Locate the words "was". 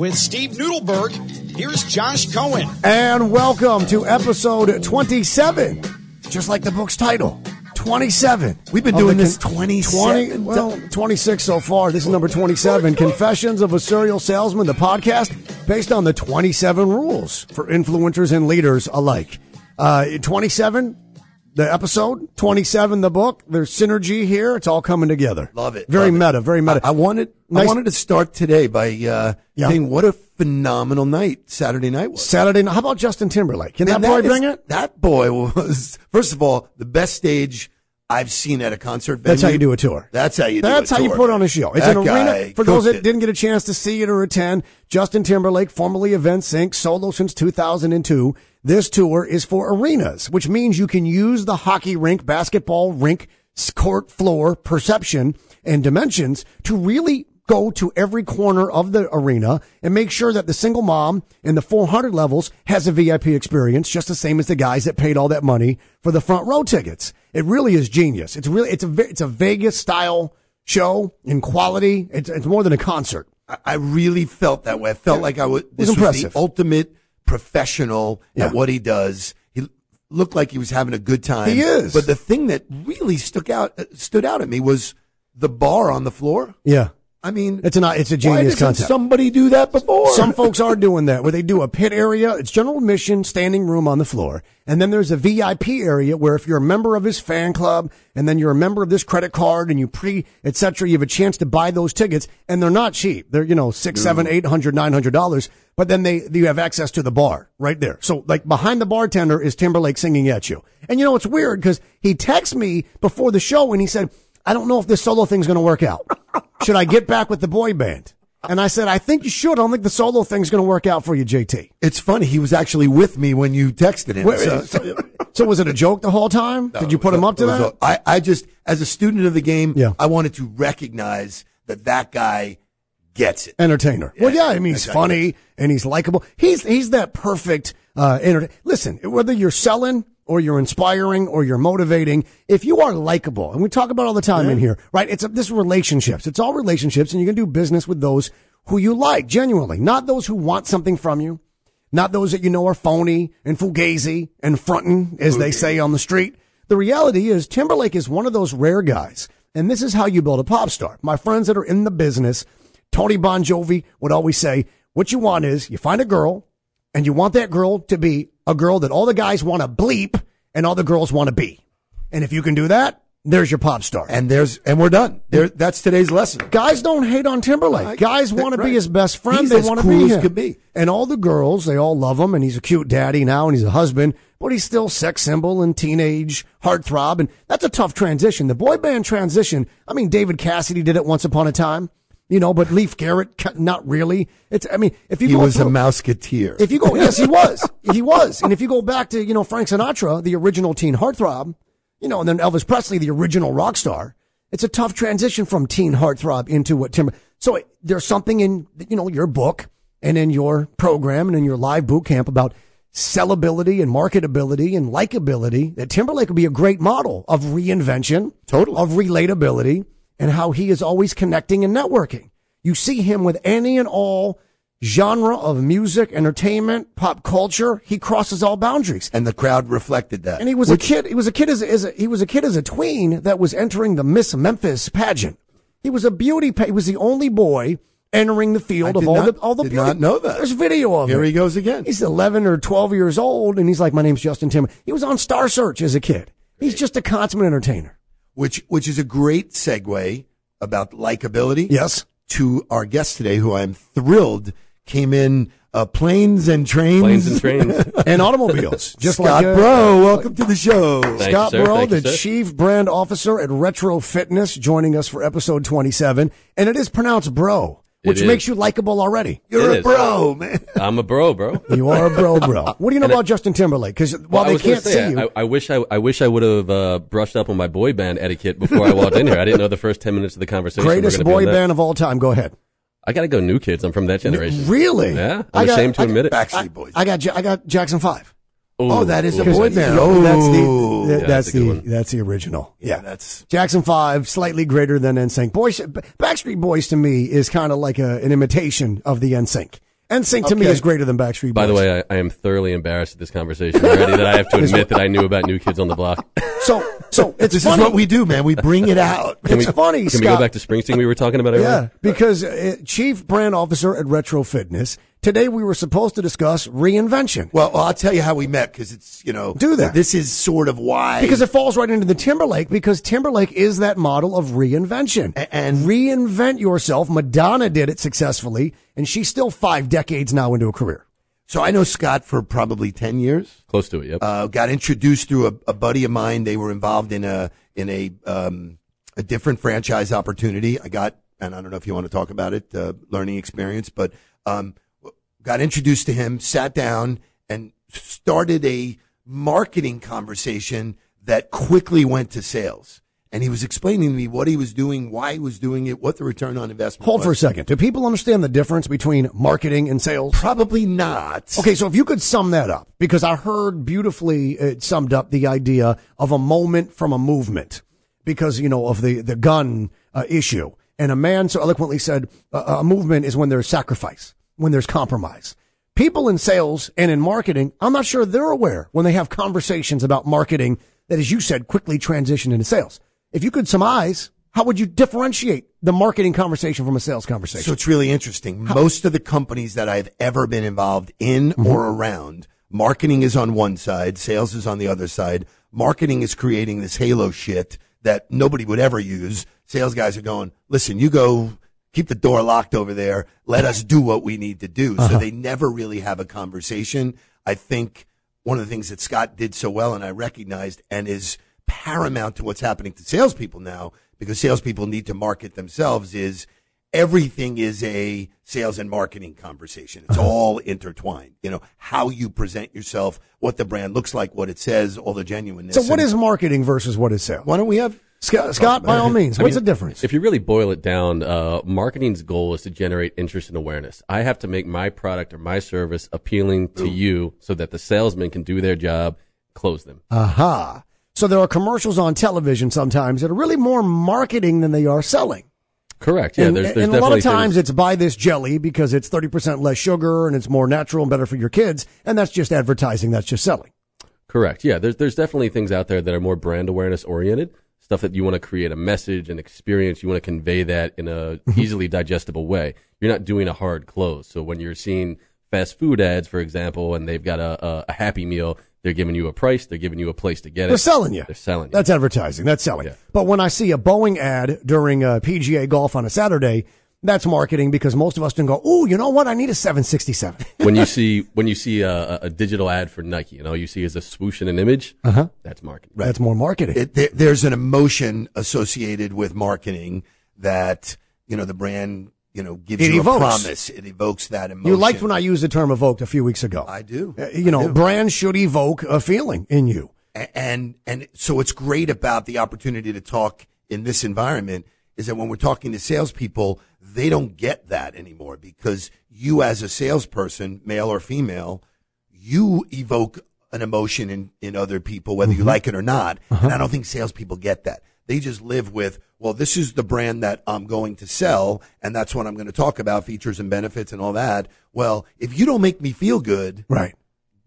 32.12-32.24, 35.32-35.98, 75.46-75.64, 75.88-75.96, 80.58-80.70, 84.60-84.94, 122.38-122.52, 125.44-125.60, 195.36-195.56, 197.38-197.68, 198.00-198.40, 230.54-230.70, 231.14-231.26, 232.06-232.22, 233.38-233.52, 235.90-236.04, 236.72-236.86, 244.92-245.02, 353.48-353.62, 354.56-354.74, 355.38-355.60, 357.06-357.06, 357.20-357.26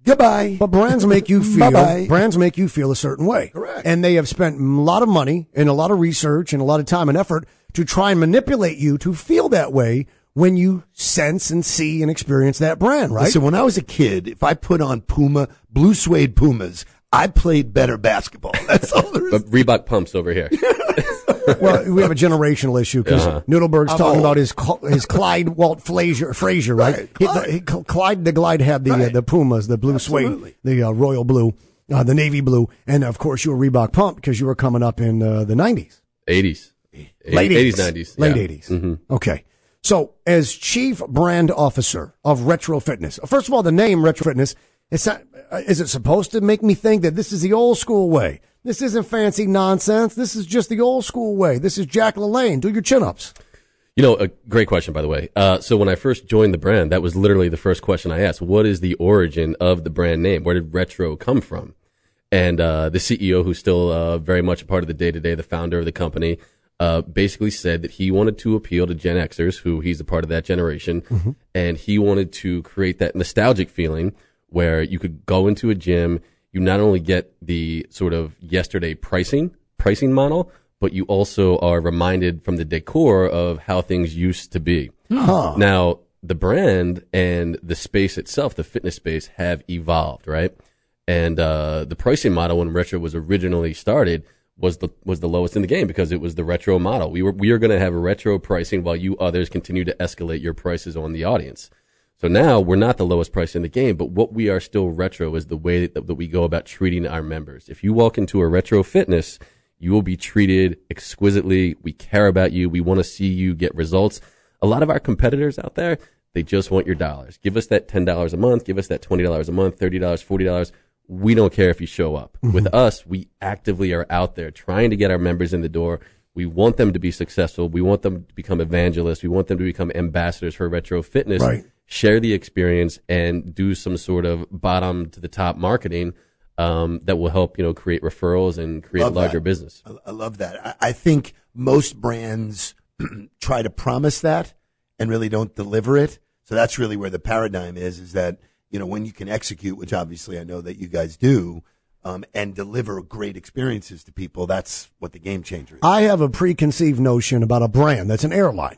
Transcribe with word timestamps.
goodbye. 0.06 0.56
But 0.58 0.68
brands 0.68 1.06
make 1.06 1.28
you 1.28 1.44
feel 1.56 1.70
Bye-bye. 1.70 2.06
brands 2.08 2.38
make 2.38 2.58
you 2.58 2.70
feel 2.70 2.92
a 2.92 2.96
certain 2.96 3.26
way. 3.26 3.50
Correct. 3.50 3.82
And 3.86 4.06
they 4.06 4.14
have 4.14 4.30
spent 4.30 4.58
a 4.58 4.64
lot 4.64 5.04
of 5.04 5.10
money 5.10 5.50
and 5.54 5.68
a 5.68 5.74
lot 5.74 5.92
of 5.92 6.00
research 6.00 6.54
and 6.54 6.62
a 6.62 6.66
lot 6.66 6.80
of 6.80 6.86
time 6.86 7.10
and 7.10 7.18
effort 7.18 7.46
to 7.74 7.84
try 7.84 8.12
and 8.12 8.20
manipulate 8.22 8.78
you 8.78 8.98
to 9.00 9.14
feel 9.14 9.50
that 9.50 9.74
way 9.74 10.06
when 10.32 10.56
you 10.56 10.86
sense 10.94 11.50
and 11.50 11.66
see 11.66 12.02
and 12.02 12.10
experience 12.10 12.60
that 12.60 12.80
brand, 12.80 13.14
right? 13.14 13.24
Listen, 13.26 13.42
when 13.42 13.54
I 13.54 13.64
was 13.64 13.78
a 13.78 13.84
kid, 13.84 14.30
if 14.30 14.44
I 14.44 14.54
put 14.54 14.80
on 14.80 15.02
Puma, 15.02 15.50
blue 15.70 15.94
suede 15.94 16.38
Pumas, 16.38 16.86
I 17.14 17.28
played 17.28 17.74
better 17.74 17.98
basketball. 17.98 18.54
That's 18.68 18.92
all 18.92 19.10
there 19.12 19.26
is. 19.28 19.32
But 19.32 19.42
Reebok 19.52 19.86
pumps 19.86 20.16
over 20.16 20.34
here. 20.34 20.50
well, 21.62 21.84
we 21.92 22.02
have 22.02 22.12
a 22.12 22.16
generational 22.16 22.80
issue 22.82 23.04
because 23.04 23.26
Uh-huh. 23.26 23.42
Nudelberg's 23.48 23.92
I'm 23.92 23.98
talking 23.98 24.18
old. 24.18 24.20
about 24.20 24.38
his 24.38 24.54
his 24.90 25.06
Clyde 25.06 25.50
Walt 25.50 25.82
Frazier, 25.82 26.34
Frazier 26.34 26.76
right? 26.76 26.96
Right, 26.98 27.10
He- 27.20 27.26
Clyde. 27.26 27.46
the, 27.48 27.52
he- 27.52 27.84
Clyde 27.84 28.26
the 28.26 28.32
Glide 28.32 28.62
had 28.62 28.84
the 28.84 28.94
uh, 28.94 29.10
the 29.10 29.24
Pumas, 29.24 29.68
the 29.68 29.78
blue 29.78 29.96
Absolutely. 29.96 30.52
suede, 30.52 30.56
the 30.64 30.84
uh, 30.84 30.92
royal 30.92 31.24
blue, 31.24 31.54
uh, 31.92 32.04
the 32.04 32.14
navy 32.14 32.42
blue, 32.42 32.70
and 32.88 33.04
of 33.04 33.18
course 33.20 33.46
you 33.46 33.52
were 33.56 33.58
Reebok 33.70 33.94
pump 33.94 34.18
because 34.18 34.40
you 34.40 34.46
were 34.46 34.56
coming 34.56 34.84
up 34.84 35.00
in 35.00 35.22
uh, 35.22 35.44
the 35.44 35.56
nineties. 35.56 36.02
80s. 36.28 36.72
late 36.94 37.52
80s, 37.52 37.74
80s, 37.74 37.92
90s. 37.94 38.20
late 38.20 38.36
yeah. 38.36 38.48
80s. 38.58 38.70
Mhm. 38.70 39.00
Okay. 39.10 39.44
So, 39.82 40.14
as 40.26 40.54
chief 40.54 41.00
brand 41.10 41.52
officer 41.52 42.16
of 42.24 42.44
Retro 42.44 42.80
Fitness, 42.80 43.20
first 43.26 43.50
of 43.50 43.54
all, 43.54 43.62
the 43.64 43.74
name 43.74 44.06
Retro 44.06 44.24
Fitness 44.32 44.56
is, 44.90 45.06
not, 45.06 45.22
uh, 45.33 45.33
is 45.52 45.82
it 45.82 45.88
supposed 45.88 46.32
to 46.32 46.42
make 46.42 46.64
me 46.64 46.74
think 46.74 47.02
that 47.02 47.16
this 47.16 47.32
is 47.32 47.42
the 47.42 47.54
old 47.54 47.78
school 47.78 48.10
way? 48.10 48.42
This 48.64 48.82
isn't 48.82 49.04
fancy 49.04 49.46
nonsense. 49.46 50.16
This 50.16 50.36
is 50.36 50.46
just 50.46 50.70
the 50.70 50.80
old 50.80 51.04
school 51.04 51.36
way. 51.36 51.58
This 51.58 51.78
is 51.78 51.86
Jack 51.86 52.16
LaLanne. 52.16 52.62
Do 52.62 52.70
your 52.70 52.82
chin 52.82 53.04
ups. 53.04 53.34
You 53.96 54.02
know, 54.02 54.16
a 54.16 54.30
great 54.50 54.68
question, 54.68 54.94
by 54.94 55.02
the 55.02 55.08
way. 55.08 55.30
Uh, 55.36 55.60
so 55.60 55.78
when 55.78 55.90
I 55.90 55.96
first 55.96 56.28
joined 56.28 56.54
the 56.54 56.58
brand, 56.58 56.92
that 56.92 57.02
was 57.02 57.16
literally 57.16 57.50
the 57.50 57.58
first 57.58 57.82
question 57.82 58.12
I 58.12 58.22
asked. 58.22 58.42
What 58.42 58.66
is 58.66 58.80
the 58.80 58.96
origin 58.96 59.56
of 59.60 59.84
the 59.84 59.90
brand 59.90 60.24
name? 60.24 60.44
Where 60.44 60.56
did 60.56 60.74
retro 60.74 61.16
come 61.16 61.42
from? 61.42 61.76
And 62.32 62.60
uh, 62.60 62.90
the 62.90 62.98
CEO, 62.98 63.44
who's 63.44 63.60
still 63.60 63.92
uh, 63.92 64.18
very 64.18 64.42
much 64.42 64.64
a 64.64 64.66
part 64.66 64.84
of 64.84 64.88
the 64.88 64.96
day 64.96 65.12
to 65.12 65.20
day, 65.20 65.36
the 65.36 65.44
founder 65.44 65.78
of 65.78 65.86
the 65.86 65.92
company, 65.92 66.40
uh, 66.80 67.02
basically 67.02 67.52
said 67.52 67.84
that 67.84 67.92
he 67.92 68.10
wanted 68.10 68.38
to 68.40 68.56
appeal 68.56 68.88
to 68.88 68.96
Gen 68.96 69.18
Xers, 69.18 69.60
who 69.60 69.82
he's 69.82 70.00
a 70.00 70.04
part 70.04 70.24
of 70.24 70.30
that 70.30 70.44
generation, 70.44 71.04
and 71.54 71.78
he 71.78 72.00
wanted 72.00 72.32
to 72.34 72.64
create 72.64 72.98
that 72.98 73.16
nostalgic 73.16 73.70
feeling 73.70 74.16
where 74.54 74.82
you 74.82 75.00
could 75.00 75.26
go 75.26 75.48
into 75.48 75.70
a 75.70 75.76
gym, 75.76 76.22
you 76.52 76.60
not 76.62 76.80
only 76.80 77.00
get 77.00 77.34
the 77.42 77.86
sort 77.90 78.14
of 78.14 78.36
yesterday 78.40 78.94
pricing 78.94 79.56
pricing 79.78 80.14
model, 80.14 80.50
but 80.80 80.94
you 80.94 81.04
also 81.06 81.58
are 81.60 81.82
reminded 81.82 82.44
from 82.44 82.56
the 82.58 82.66
decor 82.66 83.26
of 83.26 83.60
how 83.60 83.82
things 83.82 84.16
used 84.16 84.52
to 84.54 84.60
be. 84.60 84.92
Now, 85.58 86.00
the 86.22 86.36
brand 86.36 87.04
and 87.12 87.60
the 87.62 87.76
space 87.76 88.18
itself, 88.18 88.56
the 88.56 88.64
fitness 88.64 88.96
space, 88.96 89.28
have 89.36 89.64
evolved, 89.70 90.28
right? 90.28 90.56
And 91.08 91.40
uh, 91.40 91.84
the 91.86 91.98
pricing 91.98 92.32
model 92.34 92.60
when 92.60 92.72
retro 92.72 93.00
was 93.00 93.14
originally 93.14 93.74
started 93.74 94.24
was 94.58 94.78
the 94.78 94.90
was 95.04 95.20
the 95.20 95.28
lowest 95.28 95.56
in 95.56 95.64
the 95.64 95.68
game 95.68 95.88
because 95.88 96.12
it 96.12 96.22
was 96.22 96.36
the 96.36 96.44
retro 96.44 96.80
model. 96.80 97.12
We 97.12 97.22
were 97.24 97.32
we 97.32 97.52
are 97.52 97.58
going 97.58 97.72
to 97.72 97.80
have 97.80 97.94
a 97.94 97.98
retro 97.98 98.38
pricing 98.40 98.84
while 98.84 98.96
you 98.96 99.18
others 99.18 99.50
continue 99.50 99.84
to 99.84 99.96
escalate 100.00 100.42
your 100.42 100.54
prices 100.54 100.96
on 100.96 101.12
the 101.12 101.24
audience. 101.24 101.70
So 102.24 102.30
now 102.30 102.62
we're 102.62 102.78
not 102.78 102.96
the 102.96 103.06
lowest 103.06 103.34
price 103.34 103.54
in 103.54 103.64
the 103.64 103.68
game, 103.68 103.98
but 103.98 104.12
what 104.12 104.32
we 104.32 104.48
are 104.48 104.62
still 104.62 104.88
retro 104.92 105.36
is 105.36 105.48
the 105.48 105.58
way 105.58 105.88
that, 105.88 106.08
that 106.08 106.16
we 106.16 106.26
go 106.26 106.46
about 106.46 106.66
treating 106.66 107.06
our 107.06 107.22
members. 107.22 107.68
If 107.68 107.84
you 107.84 107.92
walk 107.92 108.18
into 108.18 108.40
a 108.40 108.48
retro 108.48 108.82
fitness, 108.82 109.40
you 109.78 109.92
will 109.92 110.04
be 110.04 110.16
treated 110.16 110.78
exquisitely. 110.90 111.76
We 111.82 111.92
care 111.92 112.28
about 112.28 112.54
you. 112.54 112.70
We 112.70 112.80
want 112.80 113.00
to 113.02 113.04
see 113.04 113.28
you 113.28 113.54
get 113.54 113.76
results. 113.76 114.22
A 114.62 114.68
lot 114.68 114.84
of 114.84 114.90
our 114.90 115.02
competitors 115.02 115.60
out 115.60 115.76
there, 115.76 115.98
they 116.32 116.44
just 116.44 116.72
want 116.72 116.86
your 116.86 116.96
dollars. 116.96 117.40
Give 117.44 117.58
us 117.58 117.68
that 117.68 117.90
$10 117.90 118.32
a 118.32 118.38
month. 118.38 118.64
Give 118.64 118.78
us 118.78 118.88
that 118.88 119.02
$20 119.02 119.50
a 119.50 119.52
month, 119.52 119.78
$30, 119.78 120.00
$40. 120.00 120.72
We 121.10 121.36
don't 121.36 121.52
care 121.52 121.72
if 121.72 121.82
you 121.82 121.88
show 121.88 122.16
up. 122.16 122.38
Mm-hmm. 122.38 122.54
With 122.54 122.74
us, 122.74 123.06
we 123.06 123.28
actively 123.42 123.92
are 123.92 124.08
out 124.10 124.36
there 124.36 124.50
trying 124.50 124.92
to 124.92 124.96
get 124.96 125.12
our 125.12 125.20
members 125.20 125.54
in 125.54 125.60
the 125.60 125.68
door. 125.68 126.00
We 126.36 126.46
want 126.46 126.78
them 126.78 126.94
to 126.94 127.00
be 127.00 127.12
successful. 127.12 127.68
We 127.68 127.82
want 127.82 128.02
them 128.02 128.24
to 128.24 128.34
become 128.34 128.62
evangelists. 128.62 129.24
We 129.24 129.30
want 129.30 129.48
them 129.48 129.58
to 129.58 129.66
become 129.66 129.92
ambassadors 129.94 130.56
for 130.56 130.70
retro 130.70 131.04
fitness. 131.04 131.42
Right. 131.42 131.66
Share 131.94 132.20
the 132.20 132.34
experience 132.34 132.98
and 133.08 133.54
do 133.54 133.76
some 133.76 133.98
sort 133.98 134.26
of 134.26 134.48
bottom 134.50 135.10
to 135.12 135.20
the 135.20 135.28
top 135.28 135.58
marketing 135.58 136.14
um, 136.58 137.02
that 137.04 137.18
will 137.18 137.30
help 137.30 137.58
you 137.58 137.64
know 137.64 137.74
create 137.74 138.02
referrals 138.02 138.58
and 138.58 138.84
create 138.84 139.04
Love 139.04 139.16
larger 139.16 139.38
that. 139.38 139.44
business. 139.44 139.84
I, 139.86 139.96
I 140.08 140.12
love 140.12 140.40
that. 140.40 140.66
I, 140.66 140.90
I 140.90 140.92
think 140.92 141.34
most 141.54 142.00
brands 142.02 142.74
try 143.40 143.62
to 143.62 143.70
promise 143.70 144.22
that 144.22 144.54
and 145.00 145.10
really 145.10 145.30
don't 145.30 145.56
deliver 145.56 145.98
it. 145.98 146.20
So 146.44 146.56
that's 146.56 146.78
really 146.78 146.98
where 146.98 147.10
the 147.10 147.20
paradigm 147.20 147.78
is, 147.78 148.00
is 148.00 148.14
that, 148.14 148.40
you 148.70 148.80
know, 148.80 148.86
when 148.86 149.06
you 149.06 149.12
can 149.12 149.30
execute, 149.30 149.78
which 149.78 149.94
obviously 149.94 150.40
I 150.40 150.44
know 150.44 150.62
that 150.62 150.78
you 150.78 150.88
guys 150.88 151.16
do, 151.16 151.64
um, 152.04 152.26
and 152.34 152.54
deliver 152.54 153.02
great 153.02 153.38
experiences 153.38 154.04
to 154.06 154.12
people, 154.12 154.46
that's 154.46 154.90
what 155.00 155.14
the 155.14 155.20
game 155.20 155.44
changer 155.44 155.76
is. 155.76 155.82
I 155.84 156.02
have 156.02 156.22
a 156.22 156.30
preconceived 156.30 157.00
notion 157.00 157.44
about 157.44 157.64
a 157.64 157.68
brand 157.68 158.10
that's 158.10 158.26
an 158.26 158.34
airline 158.34 158.78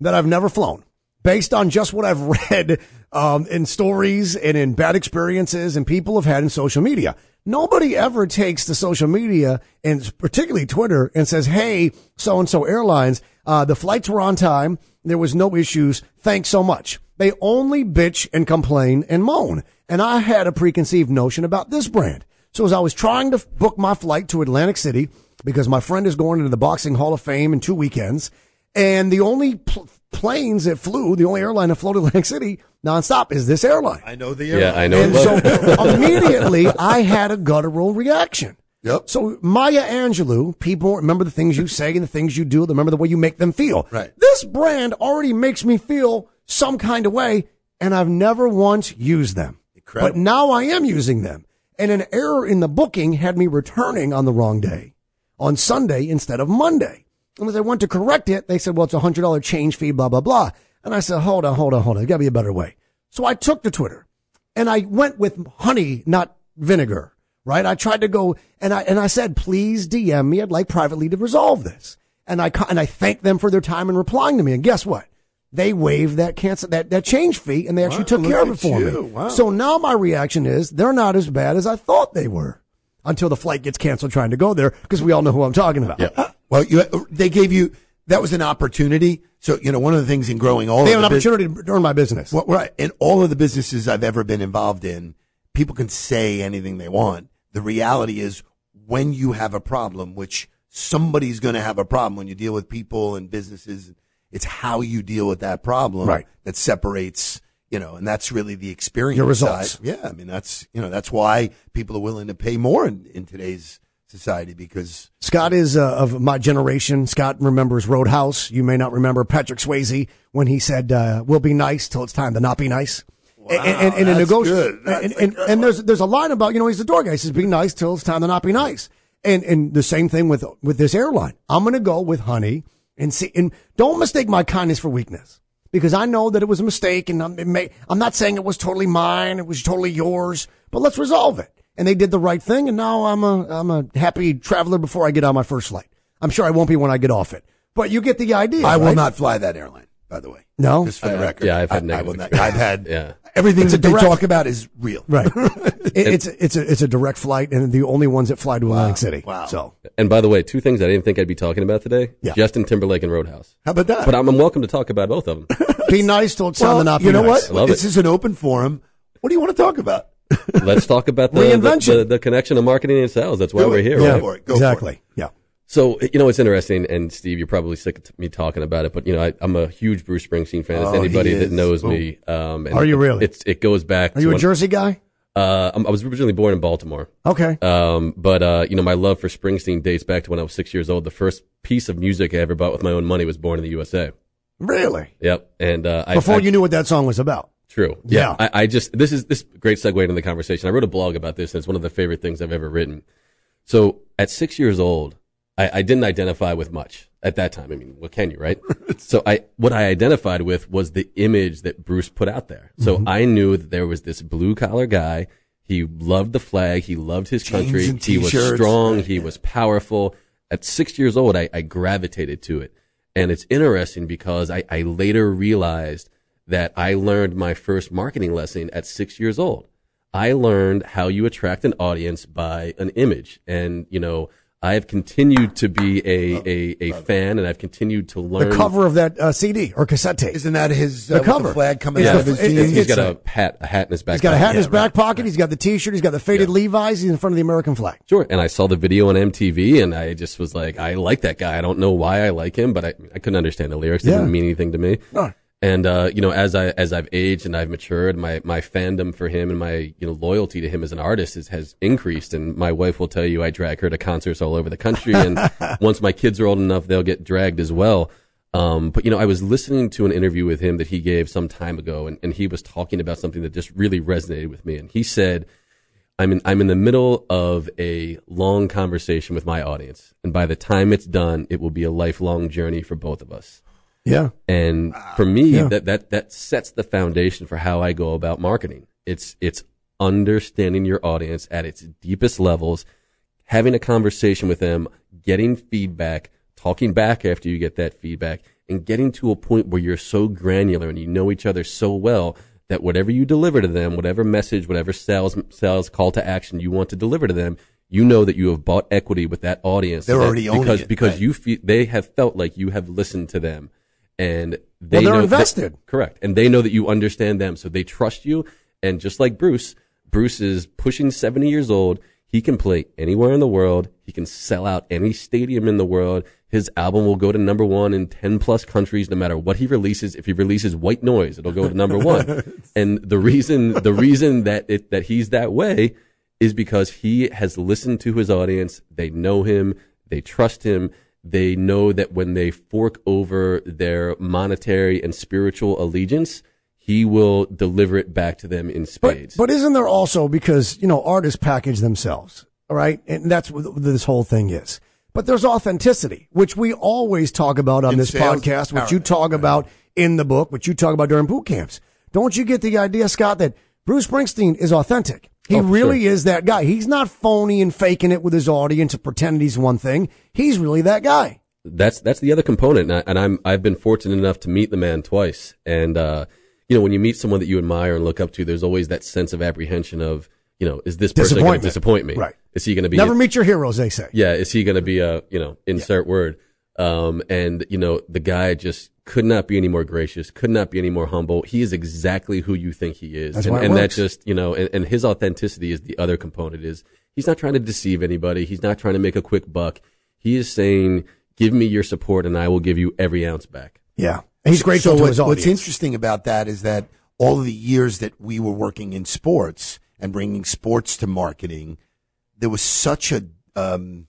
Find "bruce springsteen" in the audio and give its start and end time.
180.04-180.64, 363.86-364.54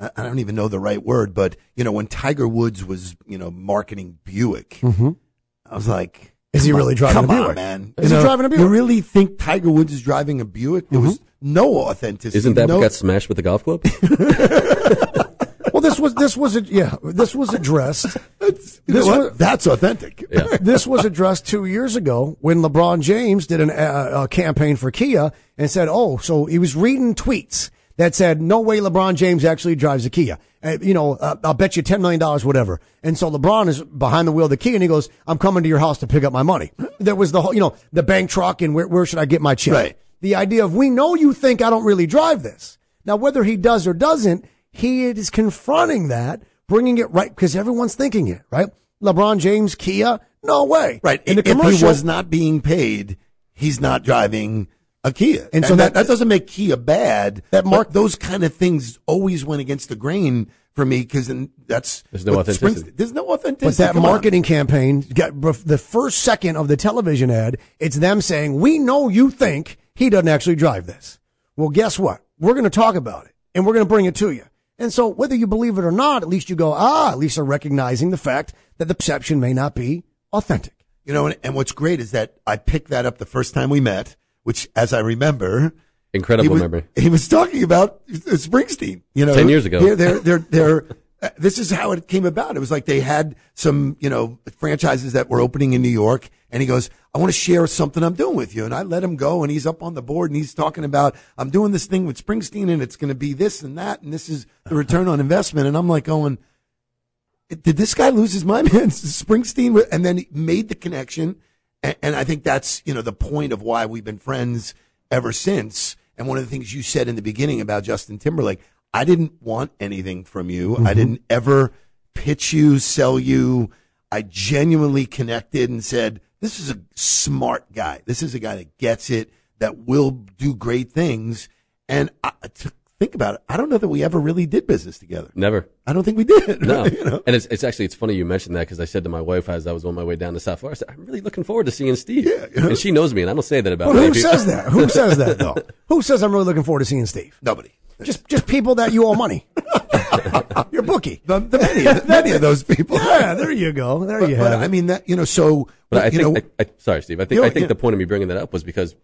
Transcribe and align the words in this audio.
I 0.00 0.10
I 0.16 0.22
don't 0.22 0.38
even 0.38 0.54
know 0.54 0.68
the 0.68 0.80
right 0.80 1.02
word, 1.02 1.34
but 1.34 1.56
you 1.76 1.84
know 1.84 1.92
when 1.92 2.06
Tiger 2.06 2.48
Woods 2.48 2.84
was 2.84 3.16
you 3.26 3.38
know 3.38 3.50
marketing 3.50 4.18
Buick, 4.24 4.80
I 4.82 5.74
was 5.74 5.88
like. 5.88 6.14
Mm-hmm. 6.18 6.26
Is 6.52 6.64
he 6.64 6.72
really 6.72 6.94
on, 6.94 6.96
driving 6.96 7.14
come 7.14 7.30
a 7.30 7.32
on, 7.32 7.42
Buick? 7.44 7.54
man? 7.54 7.94
Is 7.96 8.10
he 8.10 8.20
driving 8.20 8.44
a 8.44 8.48
Buick? 8.48 8.60
You 8.60 8.66
really 8.66 9.00
think 9.02 9.38
Tiger 9.38 9.70
Woods 9.70 9.92
is 9.92 10.02
driving 10.02 10.40
a 10.40 10.44
Buick? 10.44 10.88
There 10.90 10.98
was 10.98 11.20
no 11.40 11.76
authenticity. 11.76 12.38
Isn't 12.38 12.54
that 12.54 12.66
no, 12.66 12.78
what 12.78 12.82
got 12.82 12.92
smashed 12.92 13.28
with 13.28 13.36
the 13.36 13.42
golf 13.42 13.62
club? 13.62 13.84
Well, 15.72 15.80
this 15.88 15.98
was 16.00 16.14
this 16.14 16.36
was 16.36 16.56
a, 16.56 16.62
yeah 16.62 16.96
this 17.02 17.34
was 17.34 17.54
addressed. 17.54 18.16
you 18.40 18.50
this 18.86 19.06
was- 19.06 19.36
That's 19.36 19.66
authentic. 19.66 20.24
yeah. 20.30 20.56
this 20.60 20.86
was 20.86 21.04
addressed 21.04 21.46
two 21.46 21.64
years 21.64 21.96
ago 21.96 22.36
when 22.40 22.58
LeBron 22.58 23.00
James 23.00 23.46
did 23.46 23.60
an, 23.60 23.70
uh, 23.70 24.24
a 24.24 24.28
campaign 24.28 24.76
for 24.76 24.90
Kia 24.90 25.32
and 25.56 25.70
said, 25.70 25.88
"Oh, 25.88 26.18
so 26.18 26.44
he 26.46 26.58
was 26.58 26.76
reading 26.76 27.14
tweets 27.14 27.70
that 28.00 28.14
said, 28.14 28.40
no 28.40 28.60
way 28.60 28.78
LeBron 28.78 29.14
James 29.14 29.44
actually 29.44 29.74
drives 29.74 30.06
a 30.06 30.10
Kia. 30.10 30.38
Uh, 30.62 30.78
you 30.80 30.94
know, 30.94 31.14
uh, 31.14 31.36
I'll 31.44 31.54
bet 31.54 31.76
you 31.76 31.82
ten 31.82 32.02
million 32.02 32.20
dollars, 32.20 32.44
whatever." 32.44 32.80
And 33.02 33.16
so 33.16 33.30
LeBron 33.30 33.68
is 33.68 33.82
behind 33.82 34.28
the 34.28 34.32
wheel 34.32 34.44
of 34.44 34.50
the 34.50 34.56
Kia 34.56 34.74
and 34.74 34.82
he 34.82 34.88
goes, 34.88 35.08
"I'm 35.26 35.38
coming 35.38 35.62
to 35.62 35.68
your 35.68 35.78
house 35.78 35.98
to 35.98 36.06
pick 36.06 36.24
up 36.24 36.32
my 36.32 36.42
money." 36.42 36.72
There 37.00 37.14
was 37.14 37.32
the 37.32 37.40
whole, 37.40 37.54
you 37.54 37.60
know, 37.60 37.74
the 37.94 38.02
bank 38.02 38.28
truck 38.28 38.60
and 38.60 38.74
where 38.74 38.86
where 38.86 39.06
should 39.06 39.18
I 39.18 39.24
get 39.24 39.40
my 39.40 39.54
check? 39.54 39.72
Right. 39.74 39.98
The 40.20 40.34
idea 40.34 40.64
of 40.64 40.74
we 40.74 40.90
know 40.90 41.14
you 41.14 41.32
think 41.32 41.62
I 41.62 41.70
don't 41.70 41.84
really 41.84 42.06
drive 42.06 42.42
this. 42.42 42.76
Now, 43.06 43.16
whether 43.16 43.42
he 43.42 43.56
does 43.56 43.86
or 43.86 43.94
doesn't, 43.94 44.44
he 44.70 45.04
is 45.04 45.30
confronting 45.30 46.08
that, 46.08 46.42
bringing 46.68 46.98
it 46.98 47.10
right 47.10 47.34
because 47.34 47.56
everyone's 47.56 47.94
thinking 47.94 48.28
it, 48.28 48.42
right? 48.50 48.68
LeBron 49.02 49.38
James, 49.38 49.74
Kia, 49.74 50.20
no 50.42 50.64
way. 50.64 51.00
Right. 51.02 51.22
In 51.26 51.36
the 51.36 51.48
if 51.48 51.78
he 51.78 51.84
was 51.84 52.04
not 52.04 52.28
being 52.28 52.60
paid, 52.60 53.16
he's 53.54 53.80
not 53.80 54.02
driving 54.02 54.68
a 55.04 55.12
Kia. 55.12 55.48
And 55.52 55.64
so 55.64 55.74
that, 55.76 55.94
that- 55.94 56.00
that 56.02 56.06
doesn't 56.08 56.28
make 56.28 56.46
Kia 56.46 56.76
bad. 56.76 57.42
That 57.50 57.64
mark- 57.64 57.92
those 57.92 58.16
kind 58.16 58.44
of 58.44 58.54
things 58.54 58.98
always 59.06 59.44
went 59.44 59.60
against 59.60 59.88
the 59.88 59.96
grain 59.96 60.50
for 60.72 60.84
me 60.84 61.00
because 61.00 61.30
that's 61.66 62.02
There's 62.12 62.24
no 62.26 62.38
authenticity. 62.38 62.80
Springsteen- 62.90 62.96
There's 62.96 63.12
no 63.12 63.28
authenticity. 63.32 63.66
But 63.66 63.76
that 63.78 63.94
Come 63.94 64.04
on. 64.04 64.10
marketing 64.12 64.42
campaign 64.42 65.00
got 65.14 65.32
the 65.40 65.78
first 65.78 66.18
second 66.18 66.56
of 66.56 66.68
the 66.68 66.76
television 66.76 67.30
ad. 67.30 67.56
It's 67.78 67.96
them 67.96 68.20
saying, 68.20 68.60
"We 68.60 68.78
know 68.78 69.08
you 69.08 69.30
think 69.30 69.78
he 69.94 70.10
doesn't 70.10 70.28
actually 70.28 70.56
drive 70.56 70.86
this." 70.86 71.18
Well, 71.56 71.70
guess 71.70 71.98
what? 71.98 72.20
We're 72.38 72.52
going 72.54 72.64
to 72.64 72.70
talk 72.70 72.94
about 72.94 73.26
it 73.26 73.34
and 73.54 73.66
we're 73.66 73.74
going 73.74 73.84
to 73.84 73.88
bring 73.88 74.04
it 74.06 74.14
to 74.16 74.30
you. 74.30 74.44
And 74.78 74.92
so, 74.92 75.08
whether 75.08 75.34
you 75.34 75.46
believe 75.46 75.76
it 75.76 75.84
or 75.84 75.90
not, 75.92 76.22
at 76.22 76.28
least 76.28 76.48
you 76.48 76.56
go, 76.56 76.72
ah, 76.72 77.10
at 77.10 77.18
least 77.18 77.34
they're 77.36 77.44
recognizing 77.44 78.10
the 78.10 78.16
fact 78.16 78.54
that 78.78 78.86
the 78.86 78.94
perception 78.94 79.38
may 79.40 79.52
not 79.52 79.74
be 79.74 80.04
authentic. 80.32 80.86
You 81.04 81.12
know, 81.12 81.26
and, 81.26 81.36
and 81.42 81.54
what's 81.54 81.72
great 81.72 82.00
is 82.00 82.12
that 82.12 82.36
I 82.46 82.56
picked 82.56 82.88
that 82.88 83.04
up 83.04 83.18
the 83.18 83.26
first 83.26 83.52
time 83.52 83.68
we 83.68 83.80
met, 83.80 84.16
which, 84.42 84.68
as 84.74 84.92
I 84.92 85.00
remember, 85.00 85.72
Incredible 86.12 86.44
he 86.44 86.48
was, 86.48 86.62
memory. 86.62 86.84
he 86.96 87.08
was 87.08 87.28
talking 87.28 87.62
about 87.62 88.06
Springsteen. 88.08 89.02
You 89.14 89.26
know, 89.26 89.34
10 89.34 89.48
years 89.48 89.66
ago. 89.66 89.80
They're, 89.80 89.96
they're, 89.96 90.18
they're, 90.18 90.38
they're, 90.38 90.86
uh, 91.22 91.30
this 91.38 91.58
is 91.58 91.70
how 91.70 91.92
it 91.92 92.08
came 92.08 92.24
about. 92.24 92.56
It 92.56 92.60
was 92.60 92.70
like 92.70 92.86
they 92.86 93.00
had 93.00 93.36
some, 93.54 93.96
you 94.00 94.10
know, 94.10 94.38
franchises 94.56 95.12
that 95.12 95.28
were 95.28 95.40
opening 95.40 95.72
in 95.72 95.82
New 95.82 95.88
York, 95.88 96.28
and 96.50 96.60
he 96.60 96.66
goes, 96.66 96.90
"I 97.14 97.18
want 97.18 97.28
to 97.28 97.38
share 97.38 97.66
something 97.66 98.02
I'm 98.02 98.14
doing 98.14 98.34
with 98.34 98.54
you." 98.54 98.64
And 98.64 98.74
I 98.74 98.82
let 98.82 99.04
him 99.04 99.16
go, 99.16 99.42
and 99.42 99.52
he's 99.52 99.66
up 99.66 99.82
on 99.82 99.94
the 99.94 100.02
board, 100.02 100.30
and 100.30 100.36
he's 100.36 100.54
talking 100.54 100.84
about, 100.84 101.14
"I'm 101.38 101.50
doing 101.50 101.72
this 101.72 101.86
thing 101.86 102.06
with 102.06 102.24
Springsteen, 102.24 102.70
and 102.70 102.82
it's 102.82 102.96
going 102.96 103.10
to 103.10 103.14
be 103.14 103.34
this 103.34 103.62
and 103.62 103.78
that, 103.78 104.02
and 104.02 104.12
this 104.12 104.28
is 104.28 104.46
the 104.64 104.74
return 104.74 105.06
on 105.06 105.20
investment." 105.20 105.68
And 105.68 105.76
I'm 105.76 105.88
like 105.88 106.04
going, 106.04 106.38
did 107.50 107.76
this 107.76 107.94
guy 107.94 108.10
lose 108.10 108.32
his 108.32 108.44
mind, 108.44 108.72
man? 108.72 108.90
Springsteen, 108.90 109.86
and 109.90 110.04
then 110.04 110.18
he 110.18 110.28
made 110.30 110.68
the 110.68 110.74
connection. 110.74 111.36
And, 111.82 111.96
and 112.02 112.16
I 112.16 112.24
think 112.24 112.42
that's, 112.42 112.82
you 112.84 112.94
know, 112.94 113.02
the 113.02 113.12
point 113.12 113.52
of 113.52 113.62
why 113.62 113.86
we've 113.86 114.04
been 114.04 114.18
friends 114.18 114.74
ever 115.10 115.32
since. 115.32 115.96
And 116.16 116.28
one 116.28 116.38
of 116.38 116.44
the 116.44 116.50
things 116.50 116.74
you 116.74 116.82
said 116.82 117.08
in 117.08 117.16
the 117.16 117.22
beginning 117.22 117.60
about 117.60 117.84
Justin 117.84 118.18
Timberlake, 118.18 118.60
I 118.92 119.04
didn't 119.04 119.40
want 119.40 119.72
anything 119.80 120.24
from 120.24 120.50
you. 120.50 120.74
I 120.74 120.78
mm-hmm. 120.78 120.86
didn't 120.98 121.22
ever 121.30 121.72
pitch 122.14 122.52
you, 122.52 122.78
sell 122.78 123.18
you. 123.18 123.70
I 124.12 124.22
genuinely 124.22 125.06
connected 125.06 125.70
and 125.70 125.84
said, 125.84 126.20
this 126.40 126.58
is 126.58 126.70
a 126.70 126.80
smart 126.94 127.72
guy. 127.72 128.00
This 128.06 128.22
is 128.22 128.34
a 128.34 128.40
guy 128.40 128.56
that 128.56 128.76
gets 128.78 129.10
it, 129.10 129.30
that 129.58 129.78
will 129.78 130.10
do 130.10 130.54
great 130.54 130.90
things. 130.90 131.48
And 131.88 132.10
I, 132.24 132.32
to 132.54 132.72
think 133.00 133.14
about 133.16 133.34
it, 133.36 133.40
I 133.48 133.56
don't 133.56 133.68
know 133.70 133.78
that 133.78 133.88
we 133.88 134.04
ever 134.04 134.20
really 134.20 134.46
did 134.46 134.66
business 134.68 134.98
together. 134.98 135.30
Never. 135.34 135.68
I 135.86 135.92
don't 135.92 136.04
think 136.04 136.16
we 136.18 136.24
did. 136.24 136.60
No. 136.70 136.84
you 136.84 137.02
know? 137.04 137.22
And 137.26 137.34
it's, 137.34 137.46
it's 137.46 137.64
actually, 137.64 137.86
it's 137.86 137.94
funny 137.96 138.14
you 138.14 138.24
mentioned 138.24 138.54
that 138.54 138.60
because 138.60 138.78
I 138.78 138.84
said 138.84 139.02
to 139.04 139.10
my 139.10 139.20
wife 139.20 139.48
as 139.48 139.66
I 139.66 139.72
was 139.72 139.84
on 139.84 139.94
my 139.96 140.04
way 140.04 140.14
down 140.14 140.34
to 140.34 140.40
South 140.40 140.60
Florida, 140.60 140.76
I 140.76 140.78
said, 140.78 140.94
I'm 140.96 141.04
really 141.06 141.20
looking 141.22 141.42
forward 141.42 141.66
to 141.66 141.72
seeing 141.72 141.96
Steve. 141.96 142.26
Yeah. 142.26 142.46
And 142.68 142.78
she 142.78 142.92
knows 142.92 143.12
me 143.14 143.22
and 143.22 143.30
I 143.30 143.34
don't 143.34 143.42
say 143.42 143.60
that 143.60 143.72
about 143.72 143.94
Well, 143.94 144.04
who 144.04 144.12
people. 144.12 144.30
says 144.30 144.46
that? 144.46 144.66
Who 144.68 144.88
says 144.88 145.16
that 145.18 145.38
though? 145.38 145.56
Who 145.88 146.02
says 146.02 146.22
I'm 146.22 146.30
really 146.32 146.44
looking 146.44 146.62
forward 146.62 146.80
to 146.80 146.84
seeing 146.84 147.06
Steve? 147.06 147.36
Nobody. 147.42 147.70
Just, 148.02 148.26
just 148.28 148.46
people 148.46 148.76
that 148.76 148.92
you 148.92 149.04
owe 149.06 149.14
money. 149.14 149.46
Your 150.70 150.82
bookie. 150.82 151.22
The, 151.24 151.40
the 151.40 151.58
many, 151.58 151.84
many 152.08 152.30
of 152.32 152.40
those 152.40 152.62
people. 152.62 152.96
Yeah, 152.96 153.34
there 153.34 153.50
you 153.50 153.72
go. 153.72 154.04
There 154.04 154.20
But, 154.20 154.30
you 154.30 154.36
but 154.36 154.52
have 154.52 154.62
I 154.62 154.68
mean 154.68 154.86
that 154.86 155.08
you 155.08 155.16
know. 155.16 155.24
So, 155.24 155.68
But 155.88 156.02
I 156.02 156.04
you 156.06 156.10
think, 156.22 156.34
know, 156.34 156.50
I, 156.58 156.62
I, 156.62 156.66
sorry, 156.78 157.02
Steve. 157.02 157.20
I 157.20 157.24
think, 157.24 157.36
You 157.36 157.40
know, 157.42 157.46
I 157.46 157.50
think 157.50 157.62
yeah. 157.64 157.68
the 157.68 157.74
point 157.74 157.94
of 157.94 157.98
me 157.98 158.04
bringing 158.04 158.28
that 158.28 158.36
up 158.36 158.52
was 158.52 158.62
because 158.64 158.94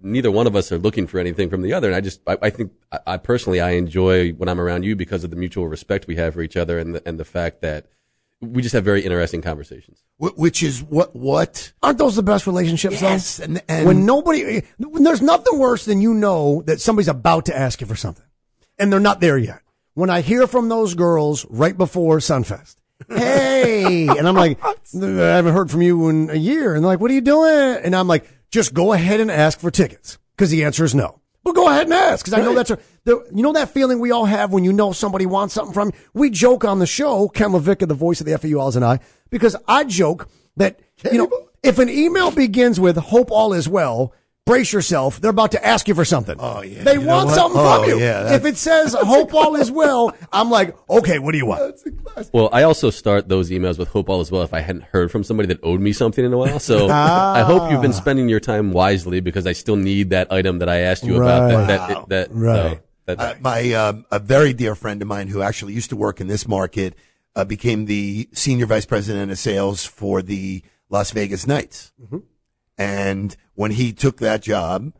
neither 0.00 0.30
one 0.30 0.46
of 0.46 0.54
us 0.56 0.70
are 0.72 0.78
looking 0.78 1.06
for 1.06 1.18
anything 1.18 1.50
from 1.50 1.62
the 1.62 1.72
other. 1.72 1.88
And 1.88 1.96
I 1.96 2.00
just, 2.00 2.20
I, 2.26 2.38
I 2.42 2.50
think, 2.50 2.72
I, 2.92 2.98
I 3.06 3.16
personally, 3.16 3.60
I 3.60 3.70
enjoy 3.72 4.30
when 4.32 4.48
I'm 4.48 4.60
around 4.60 4.84
you 4.84 4.94
because 4.96 5.24
of 5.24 5.30
the 5.30 5.36
mutual 5.36 5.66
respect 5.68 6.06
we 6.06 6.16
have 6.16 6.34
for 6.34 6.42
each 6.42 6.56
other 6.56 6.78
and 6.78 6.94
the, 6.94 7.08
and 7.08 7.18
the 7.18 7.24
fact 7.24 7.62
that 7.62 7.86
we 8.40 8.62
just 8.62 8.72
have 8.72 8.84
very 8.84 9.00
interesting 9.02 9.42
conversations. 9.42 10.04
which 10.18 10.62
is 10.62 10.80
what 10.84 11.14
what 11.16 11.72
Aren't 11.82 11.98
those 11.98 12.14
the 12.14 12.22
best 12.22 12.46
relationships 12.46 13.02
Yes, 13.02 13.40
and- 13.40 13.60
and- 13.68 13.84
when 13.86 14.06
nobody, 14.06 14.62
when 14.78 15.02
there's 15.02 15.20
nothing 15.22 15.58
worse 15.58 15.84
than 15.84 16.00
you 16.00 16.14
know 16.14 16.62
that 16.66 16.80
somebody's 16.80 17.08
about 17.08 17.46
to 17.46 17.56
ask 17.58 17.80
you 17.80 17.86
for 17.88 17.96
something 17.96 18.24
and 18.78 18.92
they're 18.92 19.00
not 19.00 19.18
there 19.20 19.38
yet. 19.38 19.60
When 19.94 20.08
I 20.10 20.20
hear 20.20 20.46
from 20.46 20.68
those 20.68 20.94
girls 20.94 21.44
right 21.50 21.76
before 21.76 22.18
Sunfest, 22.18 22.76
hey, 23.08 24.06
and 24.06 24.28
I'm 24.28 24.36
like, 24.36 24.62
I 24.64 24.70
haven't 24.94 25.54
heard 25.54 25.70
from 25.70 25.82
you 25.82 26.08
in 26.08 26.30
a 26.30 26.34
year. 26.36 26.74
And 26.74 26.84
they're 26.84 26.90
like, 26.92 27.00
what 27.00 27.10
are 27.10 27.14
you 27.14 27.20
doing? 27.20 27.80
And 27.82 27.96
I'm 27.96 28.06
like, 28.06 28.28
just 28.50 28.74
go 28.74 28.92
ahead 28.92 29.20
and 29.20 29.30
ask 29.30 29.60
for 29.60 29.70
tickets 29.70 30.18
because 30.36 30.50
the 30.50 30.64
answer 30.64 30.84
is 30.84 30.94
no. 30.94 31.20
But 31.44 31.54
go 31.54 31.68
ahead 31.68 31.84
and 31.84 31.94
ask 31.94 32.24
because 32.24 32.38
I 32.38 32.42
know 32.42 32.54
that's 32.54 32.70
a, 32.70 32.78
the, 33.04 33.24
you 33.34 33.42
know 33.42 33.52
that 33.52 33.70
feeling 33.70 34.00
we 34.00 34.10
all 34.10 34.26
have 34.26 34.52
when 34.52 34.64
you 34.64 34.72
know 34.72 34.92
somebody 34.92 35.24
wants 35.24 35.54
something 35.54 35.72
from 35.72 35.88
you. 35.88 35.94
We 36.12 36.30
joke 36.30 36.64
on 36.64 36.78
the 36.78 36.86
show, 36.86 37.28
Ken 37.28 37.50
LaVicka, 37.50 37.88
the 37.88 37.94
voice 37.94 38.20
of 38.20 38.26
the 38.26 38.36
FAU 38.36 38.60
Owls 38.60 38.76
and 38.76 38.84
I, 38.84 39.00
because 39.30 39.56
I 39.66 39.84
joke 39.84 40.28
that, 40.56 40.80
you 41.10 41.18
know, 41.18 41.30
if 41.62 41.78
an 41.78 41.88
email 41.88 42.30
begins 42.30 42.78
with 42.78 42.96
hope 42.96 43.30
all 43.30 43.52
is 43.52 43.68
well, 43.68 44.12
brace 44.48 44.72
yourself. 44.72 45.20
They're 45.20 45.30
about 45.30 45.52
to 45.52 45.64
ask 45.64 45.86
you 45.88 45.94
for 45.94 46.04
something. 46.04 46.36
Oh, 46.38 46.62
yeah. 46.62 46.82
They 46.82 46.94
You 46.94 47.02
want 47.02 47.30
something 47.30 47.60
Oh, 47.60 47.80
from 47.82 47.90
you. 47.90 47.98
yeah, 48.00 48.34
if 48.34 48.44
it 48.44 48.56
says 48.56 48.94
hope 48.98 49.32
all 49.34 49.54
is 49.56 49.70
well, 49.70 50.12
I'm 50.32 50.50
like, 50.50 50.74
okay, 50.88 51.18
what 51.18 51.32
do 51.32 51.38
you 51.38 51.46
want? 51.46 51.76
Well, 52.32 52.48
I 52.52 52.62
also 52.62 52.90
start 52.90 53.28
those 53.28 53.50
emails 53.50 53.78
with 53.78 53.88
hope 53.88 54.08
all 54.08 54.20
as 54.20 54.32
well 54.32 54.42
if 54.42 54.52
I 54.54 54.60
hadn't 54.60 54.84
heard 54.84 55.10
from 55.12 55.22
somebody 55.22 55.46
that 55.48 55.60
owed 55.62 55.80
me 55.80 55.92
something 55.92 56.24
in 56.24 56.32
a 56.32 56.38
while. 56.38 56.58
So 56.58 56.88
Ah. 56.90 57.34
I 57.34 57.42
hope 57.42 57.70
you've 57.70 57.82
been 57.82 57.92
spending 57.92 58.28
your 58.28 58.40
time 58.40 58.72
wisely 58.72 59.20
because 59.20 59.46
I 59.46 59.52
still 59.52 59.76
need 59.76 60.10
that 60.10 60.32
item 60.32 60.58
that 60.60 60.68
I 60.68 60.78
asked 60.80 61.04
you 61.04 61.16
about. 61.22 61.52
Right. 61.52 61.66
That, 61.68 61.88
that, 61.88 62.08
that, 62.08 62.28
Right. 62.32 62.76
so 62.76 62.80
that- 63.06 63.20
uh, 63.20 63.34
my 63.40 63.72
um, 63.74 64.04
a 64.10 64.18
very 64.18 64.52
dear 64.52 64.74
friend 64.74 65.00
of 65.02 65.08
mine 65.08 65.28
who 65.28 65.40
actually 65.42 65.72
used 65.74 65.90
to 65.90 65.96
work 65.96 66.20
in 66.20 66.26
this 66.26 66.46
market 66.48 66.94
uh, 67.36 67.44
became 67.44 67.84
the 67.86 68.28
senior 68.32 68.66
vice 68.66 68.84
president 68.86 69.30
of 69.30 69.38
sales 69.38 69.84
for 69.84 70.20
the 70.22 70.62
Las 70.90 71.10
Vegas 71.12 71.46
Knights. 71.46 71.92
Mm-hmm. 72.02 72.18
And 72.78 73.36
when 73.54 73.72
he 73.72 73.92
took 73.92 74.18
that 74.18 74.40
job, 74.42 74.92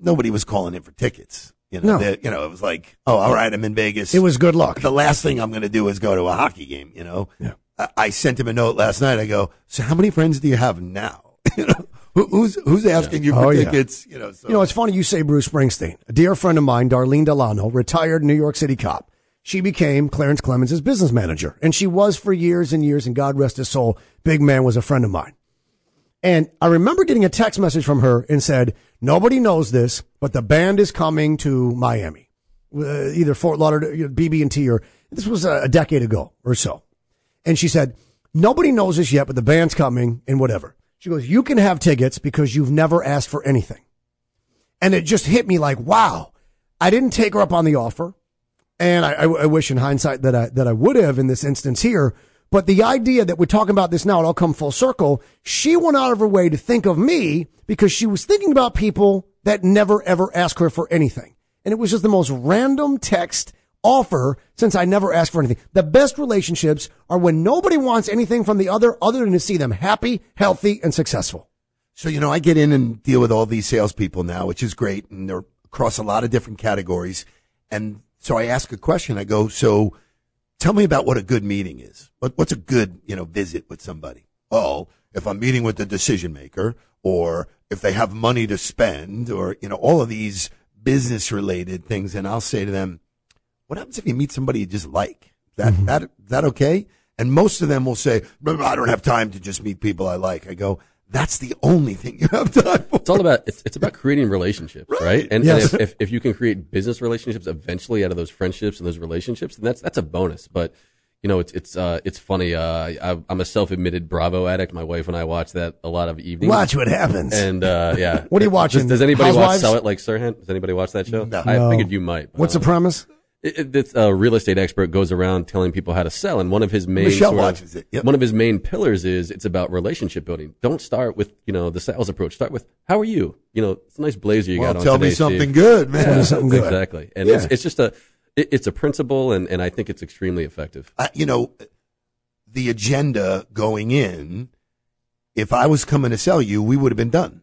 nobody 0.00 0.30
was 0.30 0.44
calling 0.44 0.74
him 0.74 0.82
for 0.82 0.92
tickets. 0.92 1.52
You 1.70 1.80
know, 1.80 1.92
No. 1.92 1.98
They- 1.98 2.18
you 2.22 2.30
know, 2.30 2.44
it 2.44 2.50
was 2.50 2.62
like, 2.62 2.96
oh, 3.06 3.16
all 3.16 3.32
right, 3.34 3.52
I'm 3.52 3.64
in 3.64 3.74
Vegas. 3.74 4.14
It 4.14 4.18
was 4.20 4.36
good 4.36 4.54
luck. 4.54 4.80
the 4.80 4.90
last 4.90 5.22
thing 5.22 5.38
I'm 5.40 5.50
going 5.50 5.62
to 5.62 5.68
do 5.68 5.88
is 5.88 5.98
go 5.98 6.14
to 6.14 6.22
a 6.28 6.32
hockey 6.32 6.66
game. 6.66 6.92
You 6.94 7.04
know, 7.04 7.28
Yeah. 7.38 7.52
I, 7.78 7.88
I 7.96 8.10
sent 8.10 8.38
him 8.40 8.48
a 8.48 8.52
note 8.52 8.76
last 8.76 9.00
night. 9.00 9.18
I 9.18 9.26
go, 9.26 9.50
so 9.66 9.82
how 9.82 9.94
many 9.94 10.10
friends 10.10 10.40
do 10.40 10.48
you 10.48 10.56
have 10.56 10.80
now? 10.82 11.34
you 11.56 11.66
know, 11.66 11.88
Who, 12.14 12.26
who's 12.26 12.54
who's 12.66 12.84
asking 12.84 13.24
you 13.24 13.32
for 13.32 13.46
Oh, 13.46 13.50
yeah. 13.50 13.64
tickets? 13.64 14.06
You 14.06 14.18
know, 14.18 14.32
so. 14.32 14.48
You 14.48 14.54
know, 14.54 14.60
it's 14.62 14.72
funny 14.72 14.92
you 14.92 15.02
say 15.02 15.22
Bruce 15.22 15.48
Springsteen. 15.48 15.96
A 16.08 16.12
dear 16.12 16.34
friend 16.34 16.58
of 16.58 16.64
mine, 16.64 16.90
Darlene 16.90 17.24
Delano, 17.24 17.70
retired 17.70 18.22
New 18.22 18.34
York 18.34 18.54
City 18.56 18.76
cop. 18.76 19.10
She 19.42 19.60
became 19.62 20.08
Clarence 20.10 20.40
Clemons' 20.42 20.84
business 20.84 21.10
manager, 21.10 21.58
and 21.62 21.74
she 21.74 21.86
was 21.86 22.16
for 22.18 22.32
years 22.34 22.72
and 22.74 22.84
years. 22.84 23.06
And 23.06 23.16
God 23.16 23.36
rest 23.38 23.56
his 23.56 23.68
soul, 23.70 23.98
big 24.24 24.40
man 24.42 24.62
was 24.62 24.76
a 24.76 24.82
friend 24.82 25.04
of 25.06 25.10
mine. 25.10 25.32
And 26.22 26.50
I 26.60 26.68
remember 26.68 27.04
getting 27.04 27.24
a 27.24 27.28
text 27.28 27.58
message 27.58 27.84
from 27.84 28.00
her 28.00 28.24
and 28.28 28.42
said, 28.42 28.74
"Nobody 29.00 29.40
knows 29.40 29.72
this, 29.72 30.02
but 30.20 30.32
the 30.32 30.42
band 30.42 30.78
is 30.78 30.92
coming 30.92 31.36
to 31.38 31.72
Miami, 31.72 32.30
uh, 32.76 33.08
either 33.10 33.34
Fort 33.34 33.58
Lauderdale, 33.58 34.08
BB&T, 34.08 34.68
or 34.68 34.82
this 35.10 35.26
was 35.26 35.44
a, 35.44 35.68
decade 35.68 36.02
ago 36.02 36.32
or 36.44 36.54
so." 36.54 36.82
And 37.44 37.58
she 37.58 37.68
said, 37.68 37.96
"Nobody 38.32 38.70
knows 38.70 38.98
this 38.98 39.12
yet, 39.12 39.26
but 39.26 39.36
the 39.36 39.42
band's 39.42 39.74
coming 39.74 40.22
and 40.28 40.38
whatever." 40.38 40.76
She 40.98 41.10
goes, 41.10 41.28
"You 41.28 41.42
can 41.42 41.58
have 41.58 41.80
tickets 41.80 42.18
because 42.18 42.54
you've 42.54 42.70
never 42.70 43.02
asked 43.02 43.28
for 43.28 43.44
anything." 43.44 43.82
And 44.82 44.94
it 44.94 45.02
just 45.02 45.26
hit 45.26 45.46
me 45.46 45.58
like, 45.58 45.78
wow, 45.78 46.32
I 46.80 46.90
didn't 46.90 47.10
take 47.10 47.34
her 47.34 47.40
up 47.40 47.52
on 47.52 47.64
the 47.64 47.76
offer. 47.76 48.14
And 48.80 49.06
I, 49.06 49.12
I, 49.12 49.22
I 49.26 49.46
wish 49.46 49.70
in 49.70 49.76
hindsight 49.76 50.22
that 50.22 50.34
I, 50.34 50.48
that 50.48 50.66
I 50.66 50.72
would 50.72 50.96
have 50.96 51.20
in 51.20 51.28
this 51.28 51.44
instance 51.44 51.82
here. 51.82 52.14
But 52.52 52.66
the 52.66 52.82
idea 52.82 53.24
that 53.24 53.38
we're 53.38 53.46
talking 53.46 53.70
about 53.70 53.90
this 53.90 54.04
now, 54.04 54.20
it 54.20 54.26
all 54.26 54.34
come 54.34 54.52
full 54.52 54.72
circle. 54.72 55.22
She 55.42 55.74
went 55.74 55.96
out 55.96 56.12
of 56.12 56.18
her 56.18 56.28
way 56.28 56.50
to 56.50 56.58
think 56.58 56.84
of 56.84 56.98
me 56.98 57.46
because 57.66 57.90
she 57.90 58.04
was 58.04 58.26
thinking 58.26 58.52
about 58.52 58.74
people 58.74 59.26
that 59.44 59.64
never 59.64 60.02
ever 60.02 60.30
ask 60.36 60.58
her 60.58 60.68
for 60.68 60.86
anything. 60.90 61.34
And 61.64 61.72
it 61.72 61.78
was 61.78 61.90
just 61.90 62.02
the 62.02 62.10
most 62.10 62.28
random 62.28 62.98
text 62.98 63.54
offer 63.82 64.36
since 64.54 64.74
I 64.74 64.84
never 64.84 65.14
asked 65.14 65.32
for 65.32 65.40
anything. 65.40 65.64
The 65.72 65.82
best 65.82 66.18
relationships 66.18 66.90
are 67.08 67.16
when 67.16 67.42
nobody 67.42 67.78
wants 67.78 68.10
anything 68.10 68.44
from 68.44 68.58
the 68.58 68.68
other 68.68 68.98
other 69.00 69.20
than 69.20 69.32
to 69.32 69.40
see 69.40 69.56
them 69.56 69.70
happy, 69.70 70.20
healthy, 70.34 70.78
and 70.82 70.92
successful. 70.92 71.48
So, 71.94 72.10
you 72.10 72.20
know, 72.20 72.30
I 72.30 72.38
get 72.38 72.58
in 72.58 72.72
and 72.72 73.02
deal 73.02 73.22
with 73.22 73.32
all 73.32 73.46
these 73.46 73.66
salespeople 73.66 74.24
now, 74.24 74.44
which 74.44 74.62
is 74.62 74.74
great. 74.74 75.10
And 75.10 75.26
they're 75.26 75.46
across 75.64 75.96
a 75.96 76.02
lot 76.02 76.22
of 76.22 76.28
different 76.28 76.58
categories. 76.58 77.24
And 77.70 78.02
so 78.18 78.36
I 78.36 78.44
ask 78.44 78.70
a 78.72 78.76
question. 78.76 79.16
I 79.16 79.24
go, 79.24 79.48
so 79.48 79.96
tell 80.62 80.72
me 80.72 80.84
about 80.84 81.04
what 81.04 81.18
a 81.18 81.22
good 81.22 81.42
meeting 81.42 81.80
is. 81.80 82.12
What, 82.20 82.34
what's 82.36 82.52
a 82.52 82.56
good, 82.56 83.00
you 83.04 83.16
know, 83.16 83.24
visit 83.24 83.64
with 83.68 83.82
somebody? 83.82 84.26
Oh, 84.50 84.86
if 85.12 85.26
I'm 85.26 85.40
meeting 85.40 85.64
with 85.64 85.76
the 85.76 85.84
decision 85.84 86.32
maker 86.32 86.76
or 87.02 87.48
if 87.68 87.80
they 87.80 87.92
have 87.92 88.14
money 88.14 88.46
to 88.46 88.56
spend 88.56 89.28
or, 89.28 89.56
you 89.60 89.68
know, 89.68 89.74
all 89.74 90.00
of 90.00 90.08
these 90.08 90.50
business 90.80 91.32
related 91.32 91.84
things. 91.84 92.14
And 92.14 92.28
I'll 92.28 92.40
say 92.40 92.64
to 92.64 92.70
them, 92.70 93.00
what 93.66 93.76
happens 93.76 93.98
if 93.98 94.06
you 94.06 94.14
meet 94.14 94.30
somebody 94.30 94.60
you 94.60 94.66
just 94.66 94.86
like? 94.86 95.34
That, 95.56 95.72
mm-hmm. 95.72 95.86
that, 95.86 96.10
that 96.28 96.44
okay? 96.44 96.86
And 97.18 97.32
most 97.32 97.60
of 97.60 97.68
them 97.68 97.84
will 97.84 97.96
say, 97.96 98.22
I 98.46 98.76
don't 98.76 98.88
have 98.88 99.02
time 99.02 99.32
to 99.32 99.40
just 99.40 99.64
meet 99.64 99.80
people 99.80 100.06
I 100.06 100.14
like. 100.14 100.46
I 100.46 100.54
go, 100.54 100.78
that's 101.12 101.38
the 101.38 101.54
only 101.62 101.94
thing 101.94 102.18
you 102.20 102.28
have 102.32 102.52
time 102.52 102.82
for. 102.84 102.96
It's 102.96 103.10
all 103.10 103.20
about 103.20 103.44
it's, 103.46 103.62
it's 103.64 103.76
about 103.76 103.92
creating 103.92 104.28
relationships, 104.28 104.90
right? 105.00 105.28
And, 105.30 105.44
Yes. 105.44 105.72
and 105.72 105.80
if, 105.82 105.90
if, 105.90 105.96
if 106.00 106.10
you 106.10 106.18
can 106.20 106.34
create 106.34 106.70
business 106.70 107.00
relationships 107.00 107.46
eventually 107.46 108.04
out 108.04 108.10
of 108.10 108.16
those 108.16 108.30
friendships 108.30 108.78
and 108.80 108.86
those 108.86 108.98
relationships, 108.98 109.56
then 109.56 109.64
that's 109.64 109.80
that's 109.80 109.98
a 109.98 110.02
bonus. 110.02 110.48
But 110.48 110.74
you 111.22 111.28
know, 111.28 111.38
it's 111.38 111.52
it's 111.52 111.76
uh 111.76 112.00
it's 112.04 112.18
funny. 112.18 112.54
Uh, 112.54 112.62
I, 113.00 113.18
I'm 113.28 113.40
a 113.40 113.44
self-admitted 113.44 114.08
Bravo 114.08 114.48
addict. 114.48 114.72
My 114.72 114.82
wife 114.82 115.06
and 115.06 115.16
I 115.16 115.22
watch 115.24 115.52
that 115.52 115.76
a 115.84 115.88
lot 115.88 116.08
of 116.08 116.18
evenings. 116.18 116.50
Watch 116.50 116.74
what 116.74 116.88
happens. 116.88 117.32
And 117.32 117.62
uh, 117.62 117.94
yeah, 117.96 118.24
What 118.30 118.42
are 118.42 118.44
you 118.44 118.50
watching? 118.50 118.80
Does, 118.82 118.88
does 118.88 119.02
anybody 119.02 119.36
watch? 119.36 119.60
Sell 119.60 119.76
It 119.76 119.84
Like 119.84 119.98
Serhant? 119.98 120.40
Does 120.40 120.50
anybody 120.50 120.72
watch 120.72 120.90
that 120.92 121.06
show? 121.06 121.24
No. 121.24 121.42
I 121.46 121.58
No. 121.58 121.70
figured 121.70 121.92
you 121.92 122.00
might. 122.00 122.30
What's 122.34 122.54
the 122.54 122.60
premise? 122.60 123.06
It, 123.42 123.58
it, 123.58 123.72
this 123.72 123.92
uh, 123.96 124.14
real 124.14 124.36
estate 124.36 124.56
expert 124.56 124.92
goes 124.92 125.10
around 125.10 125.48
telling 125.48 125.72
people 125.72 125.94
how 125.94 126.04
to 126.04 126.10
sell, 126.10 126.38
and 126.38 126.50
one 126.50 126.62
of 126.62 126.70
his 126.70 126.86
main 126.86 127.06
Michelle 127.06 127.32
sort 127.32 127.60
of- 127.60 127.76
it, 127.76 127.86
yep. 127.90 128.04
one 128.04 128.14
of 128.14 128.20
his 128.20 128.32
main 128.32 128.60
pillars 128.60 129.04
is 129.04 129.32
it's 129.32 129.44
about 129.44 129.72
relationship 129.72 130.24
building. 130.24 130.54
Don't 130.62 130.80
start 130.80 131.16
with 131.16 131.32
you 131.44 131.52
know 131.52 131.68
the 131.68 131.80
sales 131.80 132.08
approach. 132.08 132.34
Start 132.34 132.52
with 132.52 132.66
how 132.84 133.00
are 133.00 133.04
you? 133.04 133.36
You 133.52 133.62
know, 133.62 133.70
it's 133.72 133.98
a 133.98 134.02
nice 134.02 134.14
blazer 134.14 134.52
you 134.52 134.60
Well, 134.60 134.74
got 134.74 134.78
on 134.80 134.84
tell 134.84 134.98
me 134.98 135.10
something 135.10 135.40
Steve. 135.40 135.54
good, 135.54 135.90
man. 135.90 136.04
Tell 136.04 136.16
me 136.18 136.22
something 136.22 136.48
good. 136.50 136.64
Exactly, 136.64 137.10
and 137.16 137.28
Yeah. 137.28 137.34
it's 137.36 137.44
it's 137.46 137.62
just 137.64 137.80
a 137.80 137.92
it, 138.36 138.48
it's 138.52 138.66
a 138.68 138.72
principle, 138.72 139.32
and 139.32 139.48
and 139.48 139.60
I 139.60 139.70
think 139.70 139.90
it's 139.90 140.02
extremely 140.02 140.44
effective. 140.44 140.92
I, 140.96 141.08
you 141.12 141.26
know, 141.26 141.50
the 142.46 142.70
agenda 142.70 143.46
going 143.52 143.90
in, 143.90 144.50
if 145.34 145.52
I 145.52 145.66
was 145.66 145.84
coming 145.84 146.12
to 146.12 146.18
sell 146.18 146.40
you, 146.40 146.62
we 146.62 146.76
would 146.76 146.92
have 146.92 146.96
been 146.96 147.10
done 147.10 147.42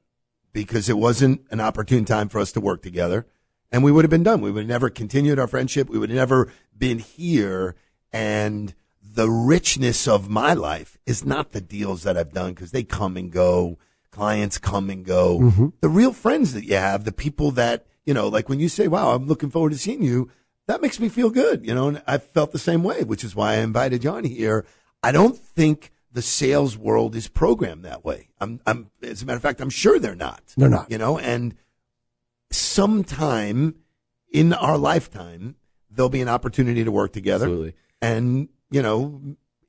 because 0.53 0.87
it 0.87 0.97
wasn't 0.97 1.41
an 1.51 1.59
opportune 1.59 2.05
time 2.05 2.29
for 2.29 2.39
us 2.39 2.53
to 2.53 2.61
work 2.61 2.81
together 2.81 3.25
and 3.71 3.83
we 3.83 3.91
would 3.91 4.03
have 4.03 4.09
been 4.09 4.23
done. 4.23 4.41
We 4.41 4.51
would 4.51 4.61
have 4.61 4.69
never 4.69 4.89
continued 4.89 5.39
our 5.39 5.47
friendship. 5.47 5.89
We 5.89 5.99
would 5.99 6.09
have 6.09 6.17
never 6.17 6.51
been 6.77 6.99
here. 6.99 7.75
And 8.11 8.73
the 9.01 9.29
richness 9.29 10.07
of 10.07 10.29
my 10.29 10.53
life 10.53 10.97
is 11.05 11.25
not 11.25 11.51
the 11.51 11.61
deals 11.61 12.03
that 12.03 12.17
I've 12.17 12.33
done 12.33 12.53
because 12.53 12.71
they 12.71 12.83
come 12.83 13.17
and 13.17 13.31
go. 13.31 13.77
Clients 14.11 14.57
come 14.57 14.89
and 14.89 15.05
go. 15.05 15.39
Mm-hmm. 15.39 15.67
The 15.81 15.89
real 15.89 16.13
friends 16.13 16.53
that 16.53 16.65
you 16.65 16.75
have, 16.75 17.05
the 17.05 17.11
people 17.11 17.51
that, 17.51 17.85
you 18.05 18.13
know, 18.13 18.27
like 18.27 18.49
when 18.49 18.59
you 18.59 18.69
say, 18.69 18.87
wow, 18.87 19.11
I'm 19.11 19.27
looking 19.27 19.51
forward 19.51 19.71
to 19.71 19.77
seeing 19.77 20.03
you, 20.03 20.31
that 20.67 20.81
makes 20.81 20.99
me 20.99 21.09
feel 21.09 21.29
good, 21.29 21.65
you 21.65 21.73
know, 21.73 21.87
and 21.87 22.01
I 22.05 22.19
felt 22.19 22.51
the 22.51 22.59
same 22.59 22.83
way, 22.83 23.03
which 23.03 23.23
is 23.23 23.35
why 23.35 23.53
I 23.53 23.57
invited 23.57 24.03
John 24.03 24.23
here. 24.23 24.65
I 25.01 25.11
don't 25.11 25.37
think 25.37 25.91
the 26.11 26.21
sales 26.21 26.77
world 26.77 27.15
is 27.15 27.27
programmed 27.27 27.85
that 27.85 28.03
way. 28.03 28.29
I'm, 28.39 28.59
I'm, 28.65 28.89
as 29.01 29.21
a 29.21 29.25
matter 29.25 29.37
of 29.37 29.41
fact, 29.41 29.61
I'm 29.61 29.69
sure 29.69 29.99
they're 29.99 30.15
not. 30.15 30.41
They're 30.57 30.69
not. 30.69 30.91
You 30.91 30.97
know, 30.97 31.17
and 31.17 31.55
sometime 32.51 33.75
in 34.31 34.53
our 34.53 34.77
lifetime, 34.77 35.55
there'll 35.89 36.09
be 36.09 36.21
an 36.21 36.29
opportunity 36.29 36.83
to 36.83 36.91
work 36.91 37.13
together. 37.13 37.45
Absolutely. 37.45 37.73
And, 38.01 38.49
you 38.71 38.81
know, 38.81 39.21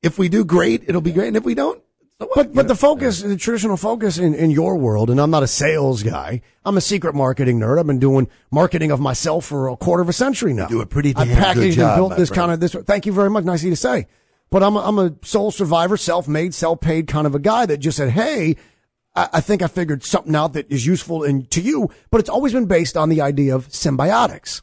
if 0.03 0.19
we 0.19 0.29
do 0.29 0.45
great, 0.45 0.85
it'll 0.87 1.01
be 1.01 1.13
great. 1.13 1.29
And 1.29 1.37
if 1.37 1.45
we 1.45 1.55
don't, 1.55 1.83
so 2.21 2.27
what? 2.27 2.35
But 2.37 2.47
You 2.49 2.55
but 2.55 2.63
know? 2.63 2.69
the 2.69 2.75
focus, 2.75 3.23
the 3.23 3.37
traditional 3.37 3.77
focus 3.79 4.19
in, 4.19 4.35
in 4.35 4.51
your 4.51 4.77
world, 4.77 5.09
and 5.11 5.19
I'm 5.21 5.31
not 5.31 5.43
a 5.43 5.47
sales 5.47 6.03
guy. 6.03 6.43
I'm 6.65 6.77
a 6.77 6.81
secret 6.81 7.15
marketing 7.15 7.59
nerd. 7.59 7.79
I've 7.79 7.87
been 7.87 7.99
doing 7.99 8.29
marketing 8.51 8.91
of 8.91 9.01
myself 9.01 9.47
for 9.47 9.69
a 9.69 9.77
quarter 9.77 10.03
of 10.03 10.09
a 10.09 10.13
century 10.13 10.53
now. 10.53 10.67
do 10.67 10.83
a 10.83 10.87
pretty 10.87 11.15
I 11.17 11.25
damn 11.25 11.29
good 11.29 11.37
packaged 11.39 11.77
job, 11.77 11.91
and 11.91 11.97
built 11.99 12.19
this 12.19 12.29
friend. 12.29 12.41
kind 12.41 12.53
of 12.53 12.61
this. 12.61 12.73
Thank 12.85 13.07
you 13.07 13.13
very 13.13 13.31
much. 13.31 13.45
Nice 13.45 13.61
of 13.61 13.65
you 13.65 13.71
to 13.71 13.77
say. 13.77 14.07
But 14.51 14.63
I'm 14.63 14.77
a, 14.77 14.81
I'm 14.81 14.99
a 14.99 15.15
sole 15.23 15.51
survivor, 15.51 15.97
self-made, 15.97 16.53
self-paid 16.55 17.07
kind 17.07 17.27
of 17.27 17.35
a 17.35 17.39
guy 17.39 17.65
that 17.67 17.79
just 17.79 17.97
said, 17.97 18.11
"Hey, 18.11 18.57
I, 19.33 19.41
think 19.41 19.63
I 19.63 19.67
figured 19.67 20.05
something 20.05 20.35
out 20.35 20.53
that 20.55 20.71
is 20.71 20.87
useful 20.87 21.25
in, 21.25 21.47
to 21.47 21.61
you." 21.61 21.91
But 22.11 22.21
it's 22.21 22.31
always 22.31 22.53
been 22.53 22.67
based 22.67 22.97
on 22.97 23.09
the 23.09 23.21
idea 23.21 23.55
of 23.55 23.69
symbiotics. 23.69 24.63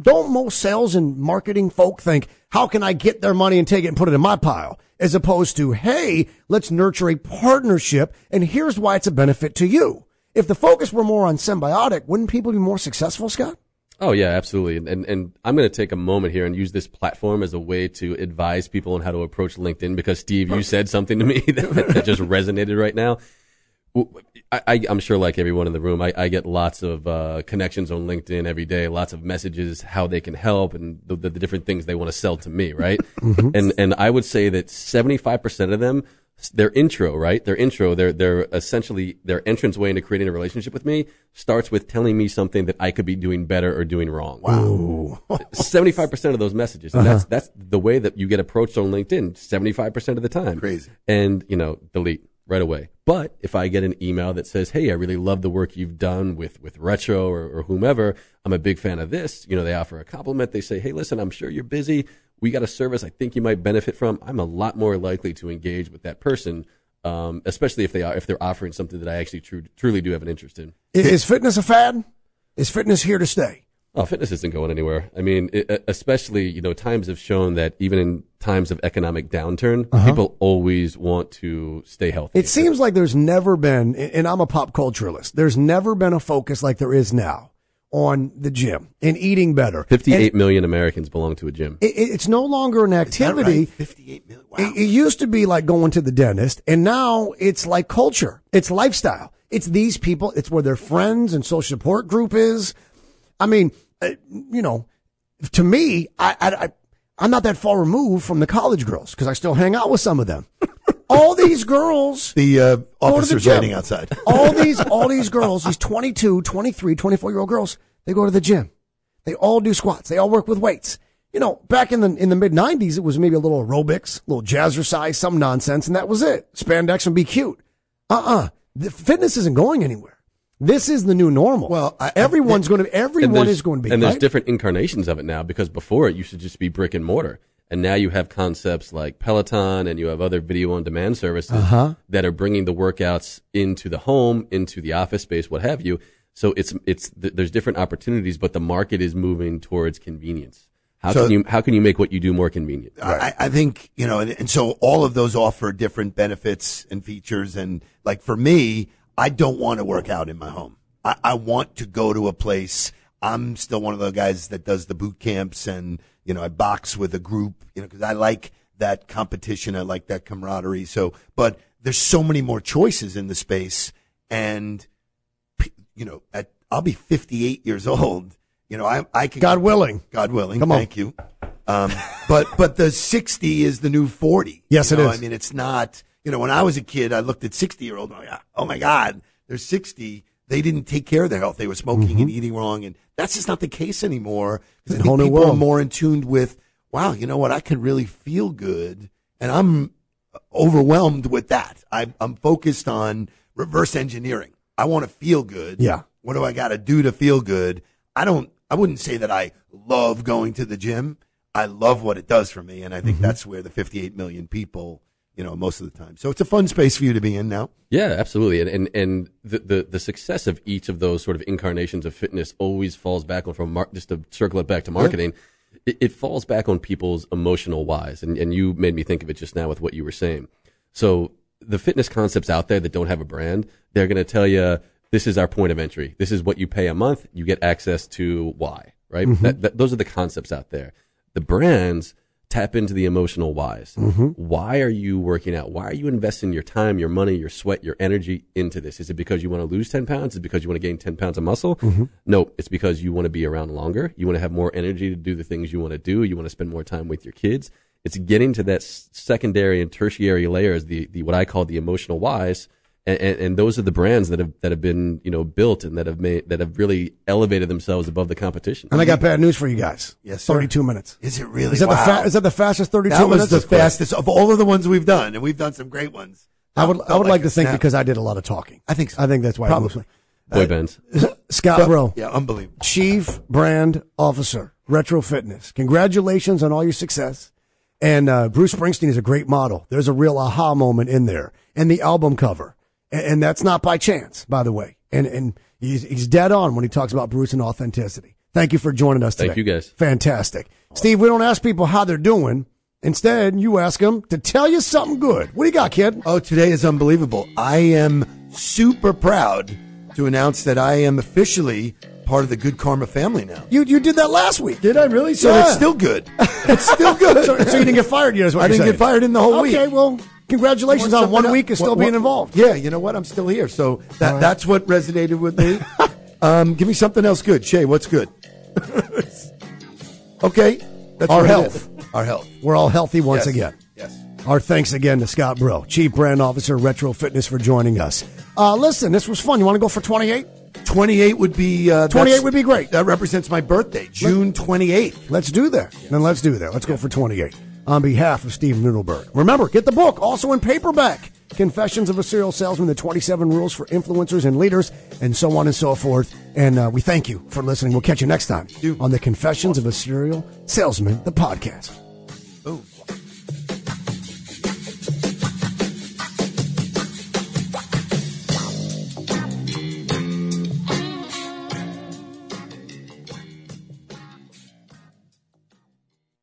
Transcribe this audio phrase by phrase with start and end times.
[0.00, 3.84] Don't most sales and marketing folk think, how can I get their money and take
[3.84, 4.78] it and put it in my pile?
[5.00, 9.66] As opposed to, hey, let's nurture a partnership and here's why it's a benefit to
[9.66, 10.04] you.
[10.34, 13.58] If the focus were more on symbiotic, wouldn't people be more successful, Scott?
[14.00, 14.76] Oh yeah, absolutely.
[14.76, 17.52] And and, and I'm going to take a moment here and use this platform as
[17.52, 21.18] a way to advise people on how to approach LinkedIn because Steve, you said something
[21.18, 23.18] to me that, that just resonated right now.
[24.50, 27.42] I, I, am sure, like everyone in the room, I, I get lots of uh,
[27.46, 31.30] connections on LinkedIn every day, lots of messages, how they can help, and the, the,
[31.30, 33.00] the different things they want to sell to me, right?
[33.54, 36.02] And and I would say that 75% of them,
[36.54, 37.44] their intro, right?
[37.44, 41.70] Their intro, their their essentially their entrance way into creating a relationship with me starts
[41.70, 44.40] with telling me something that I could be doing better or doing wrong.
[44.42, 45.20] Wow.
[45.52, 46.94] 75% of those messages.
[46.94, 50.60] And that's that's the way that you get approached on LinkedIn 75% of the time.
[50.60, 50.90] Crazy.
[51.06, 52.88] And, you know, delete right away.
[53.04, 55.98] But if I get an email that says, "Hey, I really love the work you've
[55.98, 58.16] done with with Retro or, or whomever.
[58.44, 60.52] I'm a big fan of this." You know, they offer a compliment.
[60.52, 62.06] They say, "Hey, listen, I'm sure you're busy.
[62.40, 65.32] We got a service I think you might benefit from." I'm a lot more likely
[65.34, 66.66] to engage with that person,
[67.04, 70.10] um, especially if they are if they're offering something that I actually tru- truly do
[70.10, 70.72] have an interest in.
[70.92, 72.04] Is fitness a fad?
[72.56, 73.64] Is fitness here to stay?
[73.94, 75.10] Oh, fitness isn't going anywhere.
[75.16, 79.30] I mean, it, especially, you know, times have shown that even in times of economic
[79.30, 82.38] downturn, people always want to stay healthy.
[82.38, 86.20] It seems like there's never been, and I'm a pop culturalist, there's never been a
[86.20, 87.50] focus like there is now
[87.90, 89.84] on the gym and eating better.
[89.88, 91.78] 58 And million Americans belong to a gym.
[91.80, 93.58] it, it's no longer an Is that activity.
[93.60, 93.68] right?
[93.68, 94.46] 58 million.
[94.50, 94.58] Wow.
[94.58, 98.42] It, it used to be like going to the dentist, and now it's like culture.
[98.52, 99.32] It's lifestyle.
[99.50, 100.32] It's these people.
[100.36, 102.74] It's where their friends and social support group is.
[103.40, 103.72] I mean,
[104.02, 104.86] uh, you know,
[105.52, 106.68] to me, I, I, I
[107.18, 110.00] I'm not that far removed from the college girls because I still hang out with
[110.00, 110.46] some of them.
[111.10, 114.10] All these girls the uh, to the officers waiting outside.
[114.26, 118.30] all these all these girls, these 22, 23, 24 year old girls, they go to
[118.30, 118.70] the gym.
[119.24, 120.10] They all do squats.
[120.10, 120.98] They all work with weights.
[121.32, 124.20] You know, back in the in the mid 90s it was maybe a little aerobics,
[124.20, 126.52] a little jazzercise, some nonsense and that was it.
[126.52, 127.58] Spandex and be cute.
[128.10, 128.50] Uh-uh.
[128.76, 130.17] The fitness isn't going anywhere.
[130.60, 131.68] This is the new normal.
[131.68, 134.20] Well, I- I- everyone's going to everyone is going to be and there's right?
[134.20, 137.38] different incarnations of it now because before it used to just be brick and mortar.
[137.70, 141.52] And now you have concepts like Peloton and you have other video on demand services
[141.52, 141.94] Uh-huh.
[142.08, 146.00] that are bringing the workouts into the home, into the office space, what have you.
[146.32, 150.66] So it's, it's, th- there's different opportunities, but the market is moving towards convenience.
[150.98, 152.94] How So- can you, how can you make what you do more convenient?
[153.02, 157.04] I, I think you know, and, and so all of those offer different benefits and
[157.04, 157.54] features.
[157.54, 160.76] And like for me, I don't want to work out in my home.
[161.04, 162.92] I, I want to go to a place.
[163.20, 166.48] I'm still one of the guys that does the boot camps, and you know, I
[166.48, 167.64] box with a group.
[167.74, 169.74] You know, because I like that competition.
[169.74, 170.84] I like that camaraderie.
[170.84, 173.92] So, but there's so many more choices in the space,
[174.30, 174.86] and
[175.96, 178.36] you know, at I'll be 58 years old.
[178.68, 180.02] You know, I I could God willing.
[180.10, 180.60] God willing.
[180.60, 180.78] Come on.
[180.78, 181.14] Thank you.
[181.66, 181.90] Um,
[182.28, 184.64] but but the 60 is the new 40.
[184.70, 185.18] Yes, You know, is.
[185.18, 186.02] I mean, it's not.
[186.24, 188.10] You know, when I was a kid, I looked at 60 year old.
[188.10, 190.24] And I'm like, oh my God, they're 60.
[190.48, 191.56] They didn't take care of their health.
[191.58, 194.62] They were smoking and eating wrong, and that's just not the case anymore.
[194.84, 195.06] Because I Mm-hmm.
[195.06, 195.58] a whole new people are world.
[195.58, 196.56] more in tune with.
[196.90, 197.52] Wow, you know what?
[197.52, 199.92] I can really feel good, and I'm
[200.54, 201.84] overwhelmed with that.
[201.92, 204.52] I, I'm focused on reverse engineering.
[204.76, 205.80] I want to feel good.
[205.80, 206.02] Yeah.
[206.22, 207.82] What do I got to do to feel good?
[208.16, 208.50] I don't.
[208.70, 211.18] I wouldn't say that I love going to the gym.
[211.54, 214.46] I love what it does for me, and I think that's where the 58 million
[214.46, 215.02] people,
[215.38, 216.16] you know, most of the time.
[216.16, 217.70] So it's a fun space for you to be in now.
[217.90, 218.60] Yeah, absolutely.
[218.60, 222.12] And and, and the, the the success of each of those sort of incarnations of
[222.12, 225.32] fitness always falls back on from mar- just to circle it back to marketing.
[225.86, 229.30] It, it falls back on people's emotional whys, and and you made me think of
[229.30, 230.48] it just now with what you were saying.
[230.92, 234.46] So the fitness concepts out there that don't have a brand, they're going to tell
[234.46, 234.80] you
[235.12, 236.16] this is our point of entry.
[236.18, 237.26] This is what you pay a month.
[237.32, 238.92] You get access to why.
[239.08, 239.28] Right.
[239.28, 239.42] Mm-hmm.
[239.44, 240.92] That, that, those are the concepts out there.
[241.34, 242.14] The brands
[242.50, 243.94] tap into the emotional whys.
[243.96, 244.28] Mm-hmm.
[244.28, 245.70] Why are you working out?
[245.70, 249.00] Why are you investing your time, your money, your sweat, your energy into this?
[249.00, 250.34] Is it because you want to lose 10 pounds?
[250.34, 251.76] Is it because you want to gain 10 pounds of muscle?
[251.76, 252.04] Mm-hmm.
[252.24, 254.14] No, it's because you want to be around longer.
[254.16, 256.22] You want to have more energy to do the things you want to do.
[256.22, 257.70] You want to spend more time with your kids.
[258.04, 262.18] It's getting to that secondary and tertiary layers, the, the, what I call the emotional
[262.18, 262.68] whys.
[263.08, 265.82] And, and, and those are the brands that have, that have been, you know, built
[265.82, 268.90] and that have made, that have really elevated themselves above the competition.
[268.92, 270.16] And I got bad news for you guys.
[270.22, 270.52] Yes, sir.
[270.52, 271.16] 32 minutes.
[271.22, 271.72] Is it really?
[271.72, 272.04] Is that, wow.
[272.04, 273.64] the fa- is that the fastest 32 that was minutes?
[273.64, 276.48] the fastest of all of the ones we've done, and we've done some great ones.
[276.76, 277.80] I would, I would like a to think snap.
[277.80, 278.82] because I did a lot of talking.
[278.86, 279.22] I think so.
[279.22, 279.68] I think that's why.
[279.68, 280.02] Probably.
[280.02, 280.04] me.
[280.50, 281.00] Boy bands.
[281.48, 282.76] Scott Bro, yeah, unbelievable.
[282.82, 285.72] Chief Brand Officer, Retro Fitness.
[285.72, 287.52] Congratulations on all your success.
[288.02, 289.86] And uh, Bruce Springsteen is a great model.
[289.88, 291.52] There's a real aha moment in there.
[291.74, 292.76] And the album cover.
[293.10, 294.96] And, and that's not by chance, by the way.
[295.10, 298.36] And, and he's, he's dead on when he talks about Bruce and authenticity.
[298.54, 299.48] Thank you for joining us today.
[299.48, 299.88] Thank you, guys.
[299.90, 300.68] Fantastic.
[300.94, 302.66] Steve, we don't ask people how they're doing.
[303.02, 305.54] Instead, you ask them to tell you something good.
[305.54, 306.20] What do you got, kid?
[306.26, 307.48] Oh, today is unbelievable.
[307.56, 309.76] I am super proud
[310.16, 311.94] to announce that I am officially
[312.24, 313.62] part of the Good Karma family now.
[313.70, 314.80] You, you did that last week.
[314.80, 315.34] Did I really?
[315.34, 315.62] So Yeah.
[315.66, 316.28] it's still good.
[316.70, 317.46] It's still good.
[317.46, 318.92] So, so you didn't get fired yet, is what I you're didn't saying.
[318.92, 319.76] get fired in the whole okay, week.
[319.76, 320.18] Okay, well,
[320.48, 322.56] congratulations on one week of still What- being involved.
[322.56, 323.14] Yeah, you know what?
[323.16, 323.68] I'm still here.
[323.68, 325.78] So that that's what resonated with me.
[326.42, 327.64] um, give me something else good.
[327.64, 328.28] Shay, what's good?
[330.42, 330.76] okay.
[331.18, 331.88] That's Our health.
[332.14, 332.48] Our health.
[332.62, 333.54] We're all healthy once Yes.
[333.54, 333.74] again.
[333.96, 334.18] Yes.
[334.46, 338.24] Our thanks again to Scott Bro, Chief Brand Officer, Retro Fitness, for joining us.
[338.56, 339.58] Uh, listen, this was fun.
[339.58, 340.46] You want to go for 28?
[340.84, 342.90] 28 would be uh, 28 would be great.
[342.92, 345.30] That represents my birthday, June 28th.
[345.30, 345.92] Let's do that.
[346.10, 346.72] Then let's do that.
[346.72, 347.54] Let's go for 28.
[347.88, 349.30] On behalf of Steve Nudelberg.
[349.34, 351.32] Remember, get the book, also in paperback.
[351.48, 355.66] Confessions of a Serial Salesman, the 27 Rules for Influencers and Leaders, and so on
[355.66, 356.34] and so forth.
[356.54, 357.92] And uh, we thank you for listening.
[357.92, 358.66] We'll catch you next time
[359.00, 362.07] on the Confessions of a Serial Salesman, the podcast.